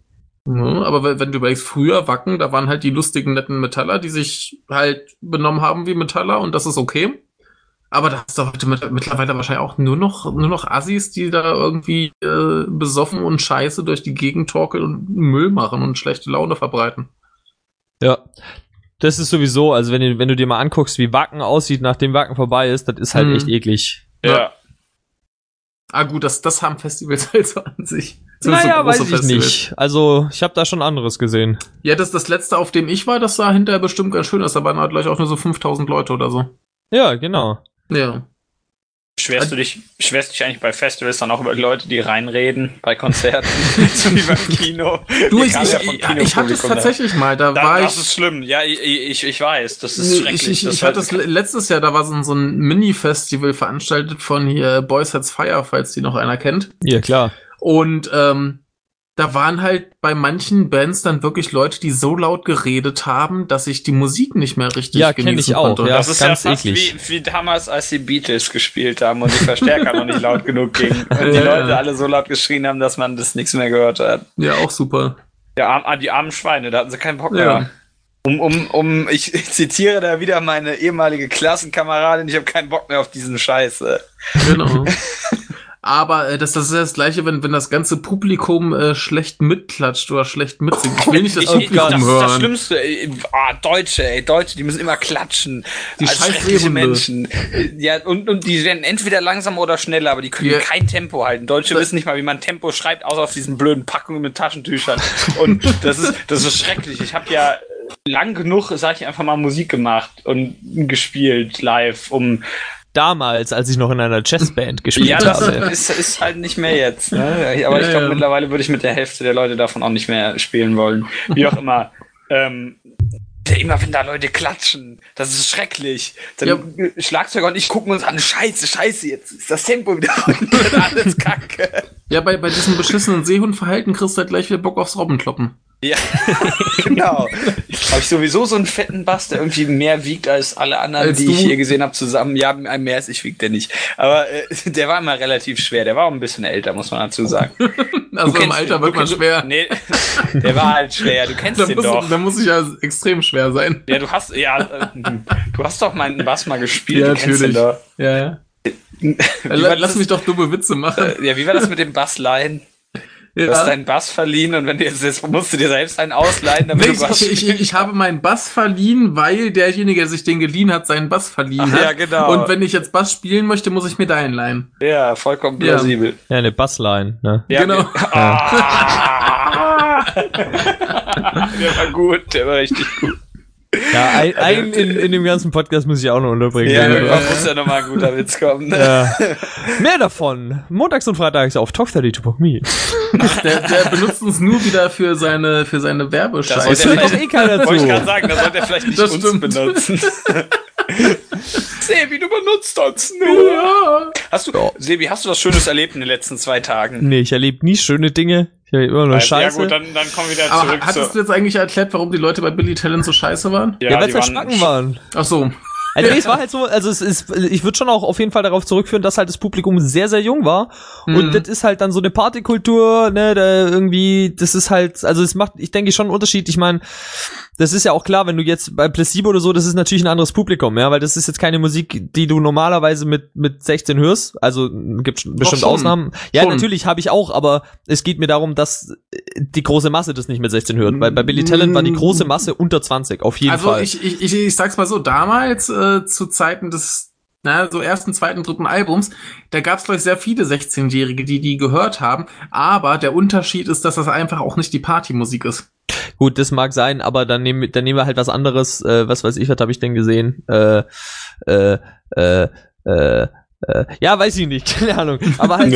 [0.55, 4.09] Ja, aber wenn, du überlegst, früher Wacken, da waren halt die lustigen, netten Metaller, die
[4.09, 7.21] sich halt benommen haben wie Metaller und das ist okay.
[7.91, 11.29] Aber da ist doch heute mit, mittlerweile wahrscheinlich auch nur noch, nur noch Assis, die
[11.29, 16.31] da irgendwie äh, besoffen und scheiße durch die Gegend torkeln und Müll machen und schlechte
[16.31, 17.09] Laune verbreiten.
[18.01, 18.19] Ja.
[18.99, 22.13] Das ist sowieso, also wenn du, wenn du dir mal anguckst, wie Wacken aussieht, nachdem
[22.13, 23.35] Wacken vorbei ist, das ist halt Mhm.
[23.35, 24.05] echt eklig.
[24.23, 24.51] Ja.
[25.91, 28.19] Ah gut, das, das haben Festivals halt so an sich.
[28.43, 29.45] Naja, weiß ich Festivals.
[29.45, 29.73] nicht.
[29.78, 31.58] Also, ich habe da schon anderes gesehen.
[31.84, 34.54] Ja, das, das letzte, auf dem ich war, das sah hinterher bestimmt ganz schön aus.
[34.54, 36.45] Da waren halt gleich auch nur so 5000 Leute oder so.
[36.91, 37.60] Ja, genau.
[37.89, 38.23] Ja.
[39.19, 42.95] Schwerst du dich, schwerst dich eigentlich bei Festivals dann auch über Leute, die reinreden bei
[42.95, 43.45] Konzerten,
[43.93, 44.99] so wie beim Kino?
[45.30, 47.99] Du, ich, ich, ja ich, ich hatte es tatsächlich mal, da Da, war das ich.
[48.04, 48.41] ist schlimm.
[48.43, 49.80] Ja, ich, ich, ich weiß.
[49.80, 50.43] Das ist schrecklich.
[50.43, 52.56] Ich, ich, das ich hatte es le- letztes Jahr, da war so ein, so ein
[52.60, 56.69] Mini-Festival veranstaltet von hier Boys Sets Fire, falls die noch einer kennt.
[56.82, 57.34] Ja, klar.
[57.60, 58.60] Und ähm,
[59.15, 63.67] da waren halt bei manchen Bands dann wirklich Leute, die so laut geredet haben, dass
[63.67, 65.89] ich die Musik nicht mehr richtig Ja, kenn genießen ich auch, konnte.
[65.91, 65.98] ja.
[65.98, 66.95] das ist ganz ja fast eklig.
[67.08, 70.74] wie, wie damals, als die Beatles gespielt haben und die Verstärker noch nicht laut genug
[70.74, 71.04] gingen.
[71.10, 71.76] Und die Ja, Leute ja.
[71.78, 74.26] alle so laut geschrien haben, dass man das nichts mehr gehört hat.
[74.38, 75.17] ja, auch super.
[75.58, 77.60] Ja, ah, die armen Schweine, da hatten sie keinen Bock Ja.
[77.60, 77.69] mehr.
[78.26, 82.88] Um, um, um, ich, ich zitiere da wieder meine ehemalige Klassenkameradin, ich habe keinen Bock
[82.88, 84.00] mehr auf diesen Scheiße.
[84.48, 84.86] Genau.
[85.81, 89.41] Aber äh, das, das ist ja das Gleiche, wenn, wenn das ganze Publikum äh, schlecht
[89.41, 90.99] mitklatscht oder schlecht mitsingt.
[90.99, 92.21] Ich will nicht das Ich, Publikum das ist hören.
[92.21, 92.83] das Schlimmste.
[92.83, 95.63] Ey, Ah, Deutsche, ey, Deutsche, die müssen immer klatschen.
[96.01, 96.69] Die als schreckliche.
[96.69, 97.29] Menschen.
[97.77, 100.59] Ja, und, und die werden entweder langsamer oder schneller, aber die können Ja.
[100.59, 101.47] kein Tempo halten.
[101.47, 104.35] Deutsche Das- wissen nicht mal, wie man Tempo schreibt, außer auf diesen blöden Packungen mit
[104.35, 104.99] Taschentüchern.
[105.41, 106.99] Und das ist, das ist schrecklich.
[106.99, 107.55] Ich habe ja
[108.05, 112.43] lang genug, sag ich einfach mal, Musik gemacht und gespielt live, um
[112.93, 115.58] Damals, als ich noch in einer Jazzband gespielt ja, das habe.
[115.71, 117.12] ist, ist halt nicht mehr jetzt.
[117.12, 117.23] Ne?
[117.67, 118.10] Aber Ja, ich glaube, ja.
[118.10, 121.08] mittlerweile würde ich mit der Hälfte der Leute davon auch nicht mehr spielen wollen.
[121.28, 121.91] Wie auch immer.
[122.32, 122.75] Ähm,
[123.58, 126.13] immer wenn da Leute klatschen, das ist schrecklich.
[126.38, 130.13] Dann Schlagzeuger und ich gucken uns an, scheiße, scheiße, jetzt ist das Tempo wieder
[130.84, 131.84] alles kacke.
[132.10, 135.56] Ja, bei, bei diesem beschissenen Seehundverhalten kriegst du halt gleich wieder Bock aufs Robbenkloppen.
[135.81, 135.95] Ja,
[136.83, 137.27] genau.
[137.91, 141.19] Habe ich sowieso so einen fetten Bass, der irgendwie mehr wiegt als alle anderen, Als
[141.19, 141.31] die du?
[141.31, 142.35] ich hier gesehen habe, zusammen.
[142.35, 143.71] Ja, mehr als ich wiegt der nicht.
[143.95, 145.85] Aber äh, der war immer relativ schwer.
[145.85, 147.51] Der war auch ein bisschen älter, muss man dazu sagen.
[148.15, 149.43] Also im kennst Alter ihn, wird man schwer.
[149.45, 149.69] Nee,
[150.33, 151.27] der war halt schwer.
[151.27, 152.09] Du kennst Da den muss, doch.
[152.09, 153.83] da muss ich ja extrem schwer sein.
[153.87, 154.87] Ja, du hast, ja, äh,
[155.55, 157.01] du hast doch meinen Bass mal gespielt.
[157.01, 157.55] Ja, natürlich.
[157.55, 157.77] Ja,
[158.17, 158.39] ja.
[158.99, 161.13] Wie Lass, das- mich doch dumme Witze machen.
[161.21, 162.61] äh, Ja, wie war das mit dem Bassleihen?
[163.35, 166.11] Du hast deinen Bass verliehen und wenn du jetzt, jetzt musst du dir selbst einen
[166.11, 170.01] ausleihen, damit Nee, du Bass ich, ich, ich, ich habe meinen Bass verliehen, weil derjenige,
[170.01, 171.81] der sich den geliehen hat, seinen Bass verliehen Ach, hat.
[171.81, 172.31] ja, genau.
[172.33, 174.71] Und wenn ich jetzt Bass spielen möchte, muss ich mir deinen leihen.
[174.81, 176.15] Ja, vollkommen plausibel.
[176.27, 177.45] Ja, eine Bassline, ne?
[177.47, 177.85] Ja, Genau.
[178.11, 180.05] Ah.
[180.15, 183.17] der war gut, der war richtig gut.
[183.93, 186.73] Ja, ein, ein in, in dem ganzen Podcast muss ich auch noch unterbringen.
[186.73, 188.67] Ja, irgendwann muss ja nochmal ein guter Witz kommen.
[188.69, 188.77] Ne?
[188.79, 189.15] Ja.
[189.79, 190.63] Mehr davon.
[190.69, 192.62] Montags und Freitags auf talk32.me.
[193.43, 196.75] Der, der benutzt uns nur wieder für seine, für seine Das Werbescheiße.
[196.88, 197.88] sollte er Doch eh keiner Wollte ich zu.
[197.88, 199.41] gerade sagen, da sollte er vielleicht nicht Das uns stimmt.
[199.41, 200.01] benutzen.
[201.82, 203.51] Sebi, du benutzt uns nur.
[203.51, 204.12] Ja.
[204.32, 207.08] Hast du, Sebi, hast du was Schönes erlebt in den letzten zwei Tagen?
[207.08, 208.47] Nee, ich erlebe nie schöne Dinge.
[208.71, 209.58] Ich erlebe immer nur ja Scheiße.
[209.58, 211.13] gut, dann, dann kommen wir wieder Aber zurück hattest zu.
[211.13, 213.77] du jetzt eigentlich erkleiert, warum die Leute bei Billy Talent so scheiße waren?
[213.82, 214.99] ja, weil die wir schnacken waren.
[215.15, 215.49] Ach so.
[215.95, 218.32] Also, nee, es war halt so, also es ist, ich würde schon auch auf jeden
[218.32, 220.69] Fall darauf zurückführen, dass halt das Publikum sehr, sehr jung war.
[221.08, 221.32] Und Mhm.
[221.32, 225.34] das ist halt dann so eine Partykultur, ne, da irgendwie, das ist halt, also es
[225.34, 226.47] macht, ich denke schon einen Unterschied.
[226.47, 226.79] Ich meine,
[227.60, 230.02] das ist ja auch klar, wenn du jetzt bei Placebo oder so, das ist natürlich
[230.02, 233.62] ein anderes Publikum, ja, weil das ist jetzt keine Musik, die du normalerweise mit, mit
[233.63, 234.41] 16 hörst.
[234.41, 235.69] Also gibt bestimmt schon.
[235.69, 236.12] Ausnahmen.
[236.32, 236.54] Ja, Schon.
[236.54, 238.93] natürlich habe ich auch, aber es geht mir darum, dass
[239.38, 240.98] die große Masse das nicht mit 16 hört.
[241.02, 243.84] Weil bei Billy Talent war die große Masse unter 20, auf jeden also Fall.
[243.84, 247.09] ich, ich, ich, ich sag's mal so, damals äh, zu Zeiten des
[247.43, 249.12] na, so ersten, zweiten, dritten Albums,
[249.52, 253.86] da gab's glaube ich sehr viele 16-Jährige, die die gehört haben, aber der Unterschied ist,
[253.86, 255.71] dass das einfach auch nicht die Partymusik ist.
[256.17, 258.82] Gut, das mag sein, aber dann nehmen, wir- dann nehmen wir halt was anderes.
[258.84, 260.43] Äh, was weiß ich, was habe ich denn gesehen?
[260.47, 260.84] Äh,
[261.47, 261.78] äh,
[262.17, 262.47] äh,
[262.86, 263.28] äh,
[263.67, 265.19] äh, ja, weiß ich nicht, keine Ahnung.
[265.38, 265.73] Aber halt,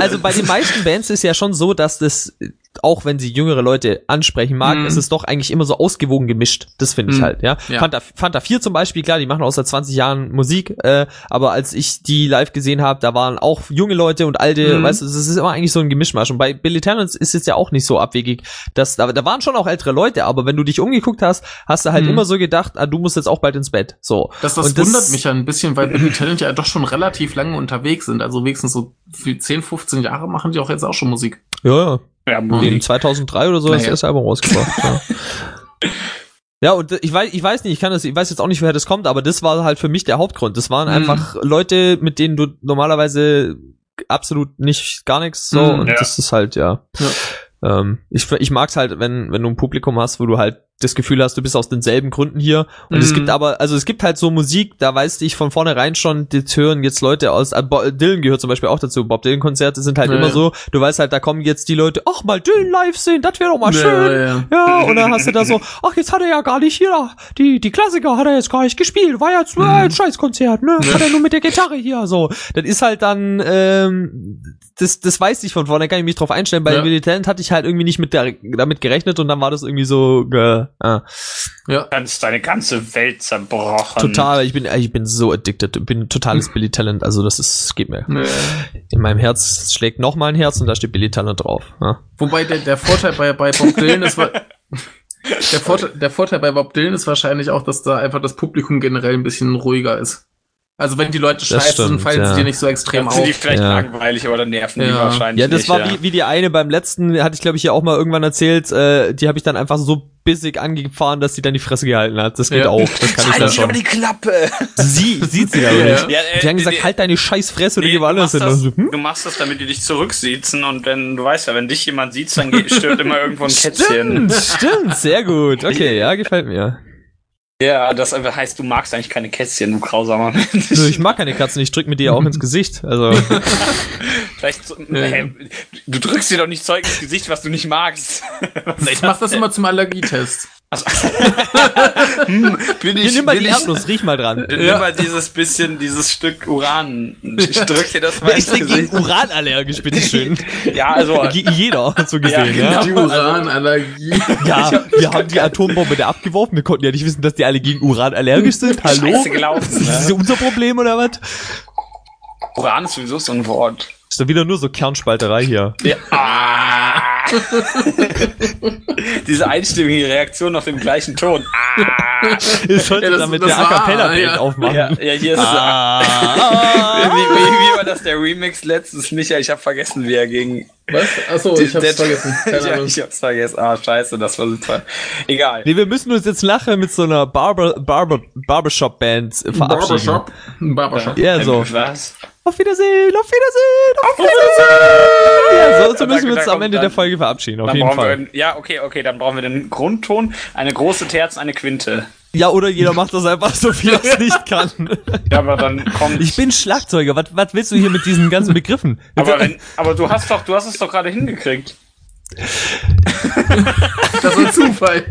[0.00, 2.36] also bei den meisten Bands ist ja schon so, dass das,
[2.82, 4.86] auch wenn sie jüngere Leute ansprechen mag, Mhm.
[4.86, 6.66] ist es doch eigentlich immer so ausgewogen gemischt.
[6.78, 7.24] Das finde ich Mhm.
[7.24, 7.56] halt, ja.
[7.68, 7.78] Ja.
[7.80, 11.52] Fanta, Fanta 4 zum Beispiel, klar, die machen auch seit 20 Jahren Musik, äh, aber
[11.52, 14.82] als ich die live gesehen habe, da waren auch junge Leute und alte, Mhm.
[14.82, 16.30] weißt du, es ist immer eigentlich so ein Gemischmasch.
[16.30, 18.42] Und bei Billy Talent ist es ja auch nicht so abwegig,
[18.74, 21.86] dass da, da waren schon auch ältere Leute, aber wenn du dich umgeguckt hast, hast
[21.86, 22.10] du halt Mhm.
[22.10, 23.96] immer so gedacht, ah, du musst jetzt auch bald ins Bett.
[24.00, 24.30] So.
[24.42, 27.34] Das, das Und wundert mich ja ein bisschen, weil Billy Talent ja doch schon relativ
[27.34, 28.22] lange unterwegs sind.
[28.22, 31.40] Also wenigstens so für 10, 15 Jahre machen die auch jetzt auch schon Musik.
[31.62, 32.00] Ja, ja.
[32.28, 32.82] Ja, In Musik.
[32.82, 33.90] 2003 oder so ist Naja.
[33.90, 34.70] das Album rausgebracht.
[34.84, 35.00] ja.
[36.60, 38.60] Ja, und ich weiß, ich weiß nicht, ich kann das, ich weiß jetzt auch nicht,
[38.60, 40.56] woher das kommt, aber das war halt für mich der Hauptgrund.
[40.56, 40.94] Das waren Mhm.
[41.08, 43.54] einfach Leute, mit denen du normalerweise
[44.08, 45.80] absolut nicht gar nichts so Mhm.
[45.80, 45.94] und Ja.
[46.00, 46.84] das ist halt ja.
[47.64, 50.94] Ähm, ich ich mag's halt, wenn wenn du ein Publikum hast, wo du halt das
[50.94, 52.66] Gefühl hast, du bist aus denselben Gründen hier.
[52.88, 53.14] Und es Mhm.
[53.16, 56.56] gibt aber, also es gibt halt so Musik, da weißt ich von vornherein schon, das
[56.56, 57.62] hören jetzt Leute aus, äh,
[57.92, 59.04] Dylan gehört zum Beispiel auch dazu.
[59.06, 60.32] Bob Dylan Konzerte sind halt Ja, immer ja.
[60.32, 63.40] so, du weißt halt, da kommen jetzt die Leute, ach mal Dylan live sehen, das
[63.40, 64.46] wäre doch mal Ja, schön.
[64.52, 67.10] ja, und dann hast du da so, ach, jetzt hat er ja gar nicht hier,
[67.38, 69.72] die, die Klassiker hat er jetzt gar nicht gespielt, war jetzt nur Mhm.
[69.72, 70.78] ein Scheißkonzert, ne?
[70.94, 72.28] Hat er nur mit der Gitarre hier, so.
[72.54, 74.42] Das ist halt dann, ähm,
[74.78, 76.62] das, das weiß ich von vorne, kann ich mich drauf einstellen.
[76.62, 76.84] Bei Ja.
[76.84, 79.64] Willy Talent hatte ich halt irgendwie nicht mit der, damit gerechnet und dann war das
[79.64, 81.00] irgendwie so, äh, äh,
[81.66, 81.86] Ja.
[81.90, 84.00] Kannst deine ganze Welt zerbrochen.
[84.00, 87.88] total, ich bin, ich bin so addicted, bin totales Billy Talent, also das ist, geht
[87.88, 88.04] mir.
[88.08, 88.24] Nee.
[88.90, 91.64] In meinem Herz schlägt noch mal ein Herz und da steht Billy Talent drauf.
[91.80, 92.00] Ja.
[92.18, 94.18] Wobei der, der Vorteil bei, bei Bob Dylan ist,
[95.52, 98.80] der Vorteil, der Vorteil bei Bob Dylan ist wahrscheinlich auch, dass da einfach das Publikum
[98.80, 100.27] generell ein bisschen ruhiger ist.
[100.80, 102.26] Also wenn die Leute scheiße stimmt, sind, fallen ja.
[102.26, 103.36] sie dir nicht so extrem Dann sind die auf.
[103.36, 103.80] vielleicht Ja.
[103.80, 104.94] langweilig, aber dann nerven die Ja.
[105.06, 105.90] wahrscheinlich Ja, das nicht, war ja.
[105.90, 108.70] Wie, wie die eine beim letzten, hatte ich glaube ich ja auch mal irgendwann erzählt,
[108.70, 112.20] äh, die habe ich dann einfach so bissig angefahren, dass sie dann die Fresse gehalten
[112.22, 112.38] hat.
[112.38, 112.68] Das geht Ja.
[112.68, 113.72] auch, das kann ich dann Halt schon.
[113.72, 114.32] die Klappe!
[114.76, 115.84] Sie sieht sie aber Ja.
[115.94, 116.10] nicht.
[116.10, 118.34] Ja, äh, Die haben gesagt, nee, halt deine scheiß Fresse oder Nee, geh du, woanders
[118.34, 118.72] machst hin.
[118.76, 118.90] das, hm?
[118.92, 122.12] du machst das, damit die dich zurücksiezen und wenn, du weißt ja, wenn dich jemand
[122.12, 124.30] sieht, dann stirbt immer irgendwo ein Kätzchen.
[124.30, 125.64] Stimmt, stimmt, sehr gut.
[125.64, 126.78] Okay, ja, gefällt mir.
[127.60, 130.70] Ja, das einfach heißt, du magst eigentlich keine Kätzchen, du grausamer Mensch.
[130.70, 132.84] Nö, ich mag keine Katzen, ich drück mit dir auch ins Gesicht.
[132.84, 133.12] Also,
[134.36, 135.32] Vielleicht, so, hä,
[135.88, 138.22] du drückst dir doch nicht Zeug ins Gesicht, was du nicht magst.
[138.88, 140.48] Ich mach das immer zum Allergietest.
[140.70, 140.84] Also,
[142.26, 144.44] hm, bin ich, nimm mal bin die ich, Erdnuss, riech mal dran.
[144.50, 147.16] Nimm mal dieses bisschen, dieses Stück Uran.
[147.38, 148.92] Ich drück dir das mal ins denn gegen Gesicht.
[148.92, 150.36] Uran allergisch, bitteschön?
[150.74, 152.82] Ja, also, jeder, so gesehen, Ja, ja.
[152.82, 152.84] genau.
[152.84, 154.10] Die Uranallergie.
[154.44, 156.54] Ja, wir haben die Atombombe da abgeworfen.
[156.56, 158.84] Wir konnten ja nicht wissen, dass die alle gegen Uran allergisch sind.
[158.84, 159.10] Hallo?
[159.12, 159.86] scheiße gelaufen.
[159.86, 160.14] Das ist Ne?
[160.16, 161.12] unser Problem oder was?
[162.56, 163.88] Uran ist sowieso so ein Wort.
[164.10, 165.74] Ist doch wieder nur so Kernspalterei hier.
[165.82, 165.96] Ja.
[166.10, 167.00] Ah.
[169.26, 171.44] Diese einstimmige Reaktion auf dem gleichen Ton.
[171.52, 171.84] Ah.
[172.68, 174.36] Ich sollte Ja, das- damit das der A Cappella-Band ja.
[174.38, 174.74] aufmachen.
[174.74, 176.00] Ja, ja, hier ist Ah.
[177.14, 179.12] wie, wie, wie war das der Remix letztens?
[179.12, 180.68] Micha, ich habe vergessen, wie er gegen.
[180.90, 181.04] Was?
[181.32, 182.34] Achso, ich hab's Der- vergessen.
[182.44, 182.86] Keine Ahnung.
[182.86, 183.56] ich hab's vergessen.
[183.60, 184.82] Ah, scheiße, das war super.
[185.28, 185.62] Egal.
[185.64, 189.68] Nee, wir müssen uns jetzt nachher mit so einer Barber, Barber, Barbershop-Band verabschieden.
[189.68, 190.32] Barbershop.
[190.58, 191.18] Barbershop.
[191.18, 191.64] Ja, so.
[191.70, 192.16] Was?
[192.48, 195.58] Auf Wiedersehen, auf Wiedersehen, auf Wiedersehen.
[195.80, 197.98] Ja, so, so müssen wir uns am Ende dann- der Folge verabschieden, auf jeden brauchen
[197.98, 198.18] Fall.
[198.20, 202.06] wir, ja, okay, okay, dann brauchen wir den Grundton, eine große Terz, eine Quinte.
[202.32, 204.70] Ja, oder jeder macht das einfach so, wie er es nicht kann.
[205.30, 206.20] Ja, aber dann kommt.
[206.22, 209.00] Ich bin Schlagzeuger, was, was willst du hier mit diesen ganzen Begriffen?
[209.14, 211.74] aber, wenn, aber du hast doch, du hast es doch gerade hingekriegt.
[214.22, 215.04] Das war Zufall.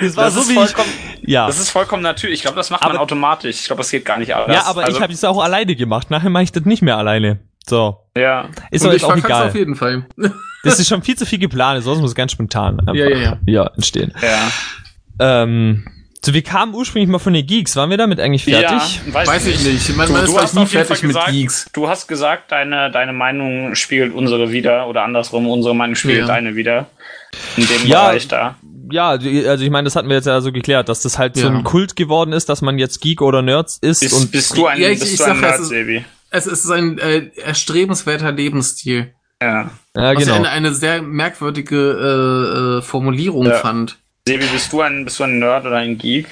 [0.00, 0.88] Das war Das so ist wie ich, vollkommen,
[1.22, 1.46] ja.
[1.46, 2.36] das ist vollkommen natürlich.
[2.36, 3.60] Ich glaube, das macht man Aber- automatisch.
[3.60, 4.54] Ich glaube, das geht gar nicht anders.
[4.56, 6.10] Ja, aber also, ich habe es auch alleine gemacht.
[6.10, 7.40] Nachher mache ich das nicht mehr alleine.
[7.66, 7.98] So.
[8.16, 8.48] Ja.
[8.70, 9.56] Ist Und doch ich jetzt auch verkack's auf egal.
[9.56, 10.06] jeden Fall.
[10.62, 13.16] Das ist schon viel zu viel geplant, sonst muss es ganz spontan einfach Ja, ja,
[13.16, 13.38] ja.
[13.46, 14.12] ja, entstehen.
[14.20, 15.42] Ja.
[15.42, 15.86] Ähm,
[16.24, 17.76] so, wir kamen ursprünglich mal von den Geeks.
[17.76, 19.00] Waren wir damit eigentlich fertig?
[19.06, 19.96] Ja, weiß, Weiß ich nicht.
[19.96, 21.66] Man, Du, man ist du hast nie auf jeden Fall fertig mit gesagt, Geeks.
[21.72, 26.26] du hast gesagt, deine, deine Meinung spiegelt unsere wieder oder andersrum, unsere Meinung spiegelt Ja.
[26.26, 26.86] deine wieder.
[27.56, 28.08] In dem Ja.
[28.08, 28.56] Bereich da.
[28.90, 31.46] ja, also ich meine, das hatten wir jetzt ja so geklärt, dass das halt so
[31.46, 31.52] Ja.
[31.54, 34.66] ein Kult geworden ist, dass man jetzt Geek oder Nerds ist Bist, und bist du
[34.66, 36.04] ein, Ja, ich- bist ich du ein sag, es Nerd, ist- Sebi?
[36.32, 39.14] Es ist ein äh, erstrebenswerter Lebensstil.
[39.42, 39.62] Ja.
[39.62, 40.34] ja, Was ich genau.
[40.36, 43.54] eine, eine sehr merkwürdige äh, äh, Formulierung Ja.
[43.54, 43.96] fand.
[44.30, 46.28] Sebi, bist du ein, bist du ein Nerd oder ein Geek?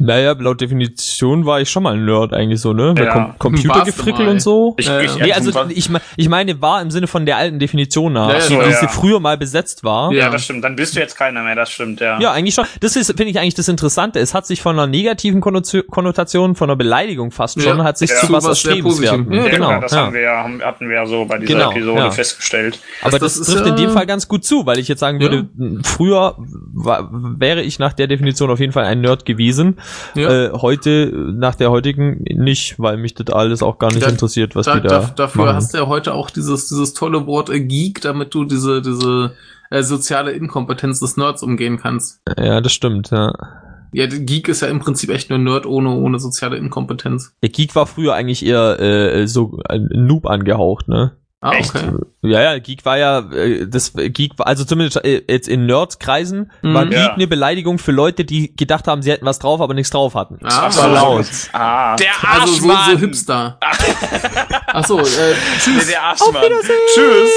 [0.00, 2.94] Naja, laut Definition war ich schon mal ein Nerd eigentlich so, ne?
[2.94, 3.12] Bei Ja.
[3.14, 4.76] Com Computergefrickel und so.
[4.78, 5.24] Ich, Ja, ich, ja.
[5.26, 8.54] Nee, also ich, ich meine, war im Sinne von der alten Definition nach, Ja, die
[8.54, 8.88] so, diese ja.
[8.88, 10.12] früher mal besetzt war.
[10.12, 10.62] ja, das stimmt.
[10.62, 12.20] Dann bist du jetzt keiner mehr, das stimmt, ja.
[12.20, 12.64] Ja, eigentlich schon.
[12.78, 14.20] Das ist, finde ich eigentlich das Interessante.
[14.20, 18.18] Es hat sich von einer negativen Konnotation- von einer Beleidigung fast schon, hat sich Ja.
[18.18, 19.24] zu was Erstrebenswerten.
[19.26, 19.46] Positivem.
[19.46, 19.70] Ja, genau.
[19.72, 19.98] Ja, das ja.
[20.06, 22.10] haben wir ja, haben, hatten wir ja so bei dieser Genau, Episode ja.
[22.12, 22.78] festgestellt.
[23.02, 25.00] Aber Das- das, das ist trifft in dem Fall ganz gut zu, weil ich jetzt
[25.00, 25.48] sagen würde,
[25.82, 29.78] früher war, wäre ich nach der Definition auf jeden Fall ein Nerd gewesen.
[30.14, 30.30] Ja.
[30.46, 34.54] Äh, heute, nach der heutigen, nicht, weil mich das alles auch gar nicht Da- interessiert,
[34.56, 35.56] was Da, die da da, dafür machen.
[35.56, 39.32] hast du ja heute auch dieses, dieses tolle Wort äh, Geek, damit du diese, diese
[39.70, 42.20] äh, soziale Inkompetenz des Nerds umgehen kannst.
[42.38, 43.32] Ja, das stimmt, ja.
[43.92, 47.32] Ja, der Geek ist ja im Prinzip echt nur Nerd ohne, ohne soziale Inkompetenz.
[47.42, 51.12] Der Geek war früher eigentlich eher äh, so ein Noob angehaucht, ne?
[51.40, 51.72] Ah, Echt?
[51.72, 51.92] okay.
[52.22, 56.50] Ja, ja, Geek war ja, äh, das Geek war, also zumindest äh, jetzt in Nerd-Kreisen
[56.62, 56.74] Mhm.
[56.74, 57.12] war Geek Ja.
[57.14, 60.38] eine Beleidigung für Leute, die gedacht haben, sie hätten was drauf, aber nichts drauf hatten.
[60.42, 61.26] Ah, Ach so, laut.
[61.52, 62.90] Ah, der also so, Arschmann.
[62.92, 63.58] so Hipster.
[63.60, 66.42] Ach so, äh, Nee, der Arschmann.
[66.94, 67.30] Tschüss.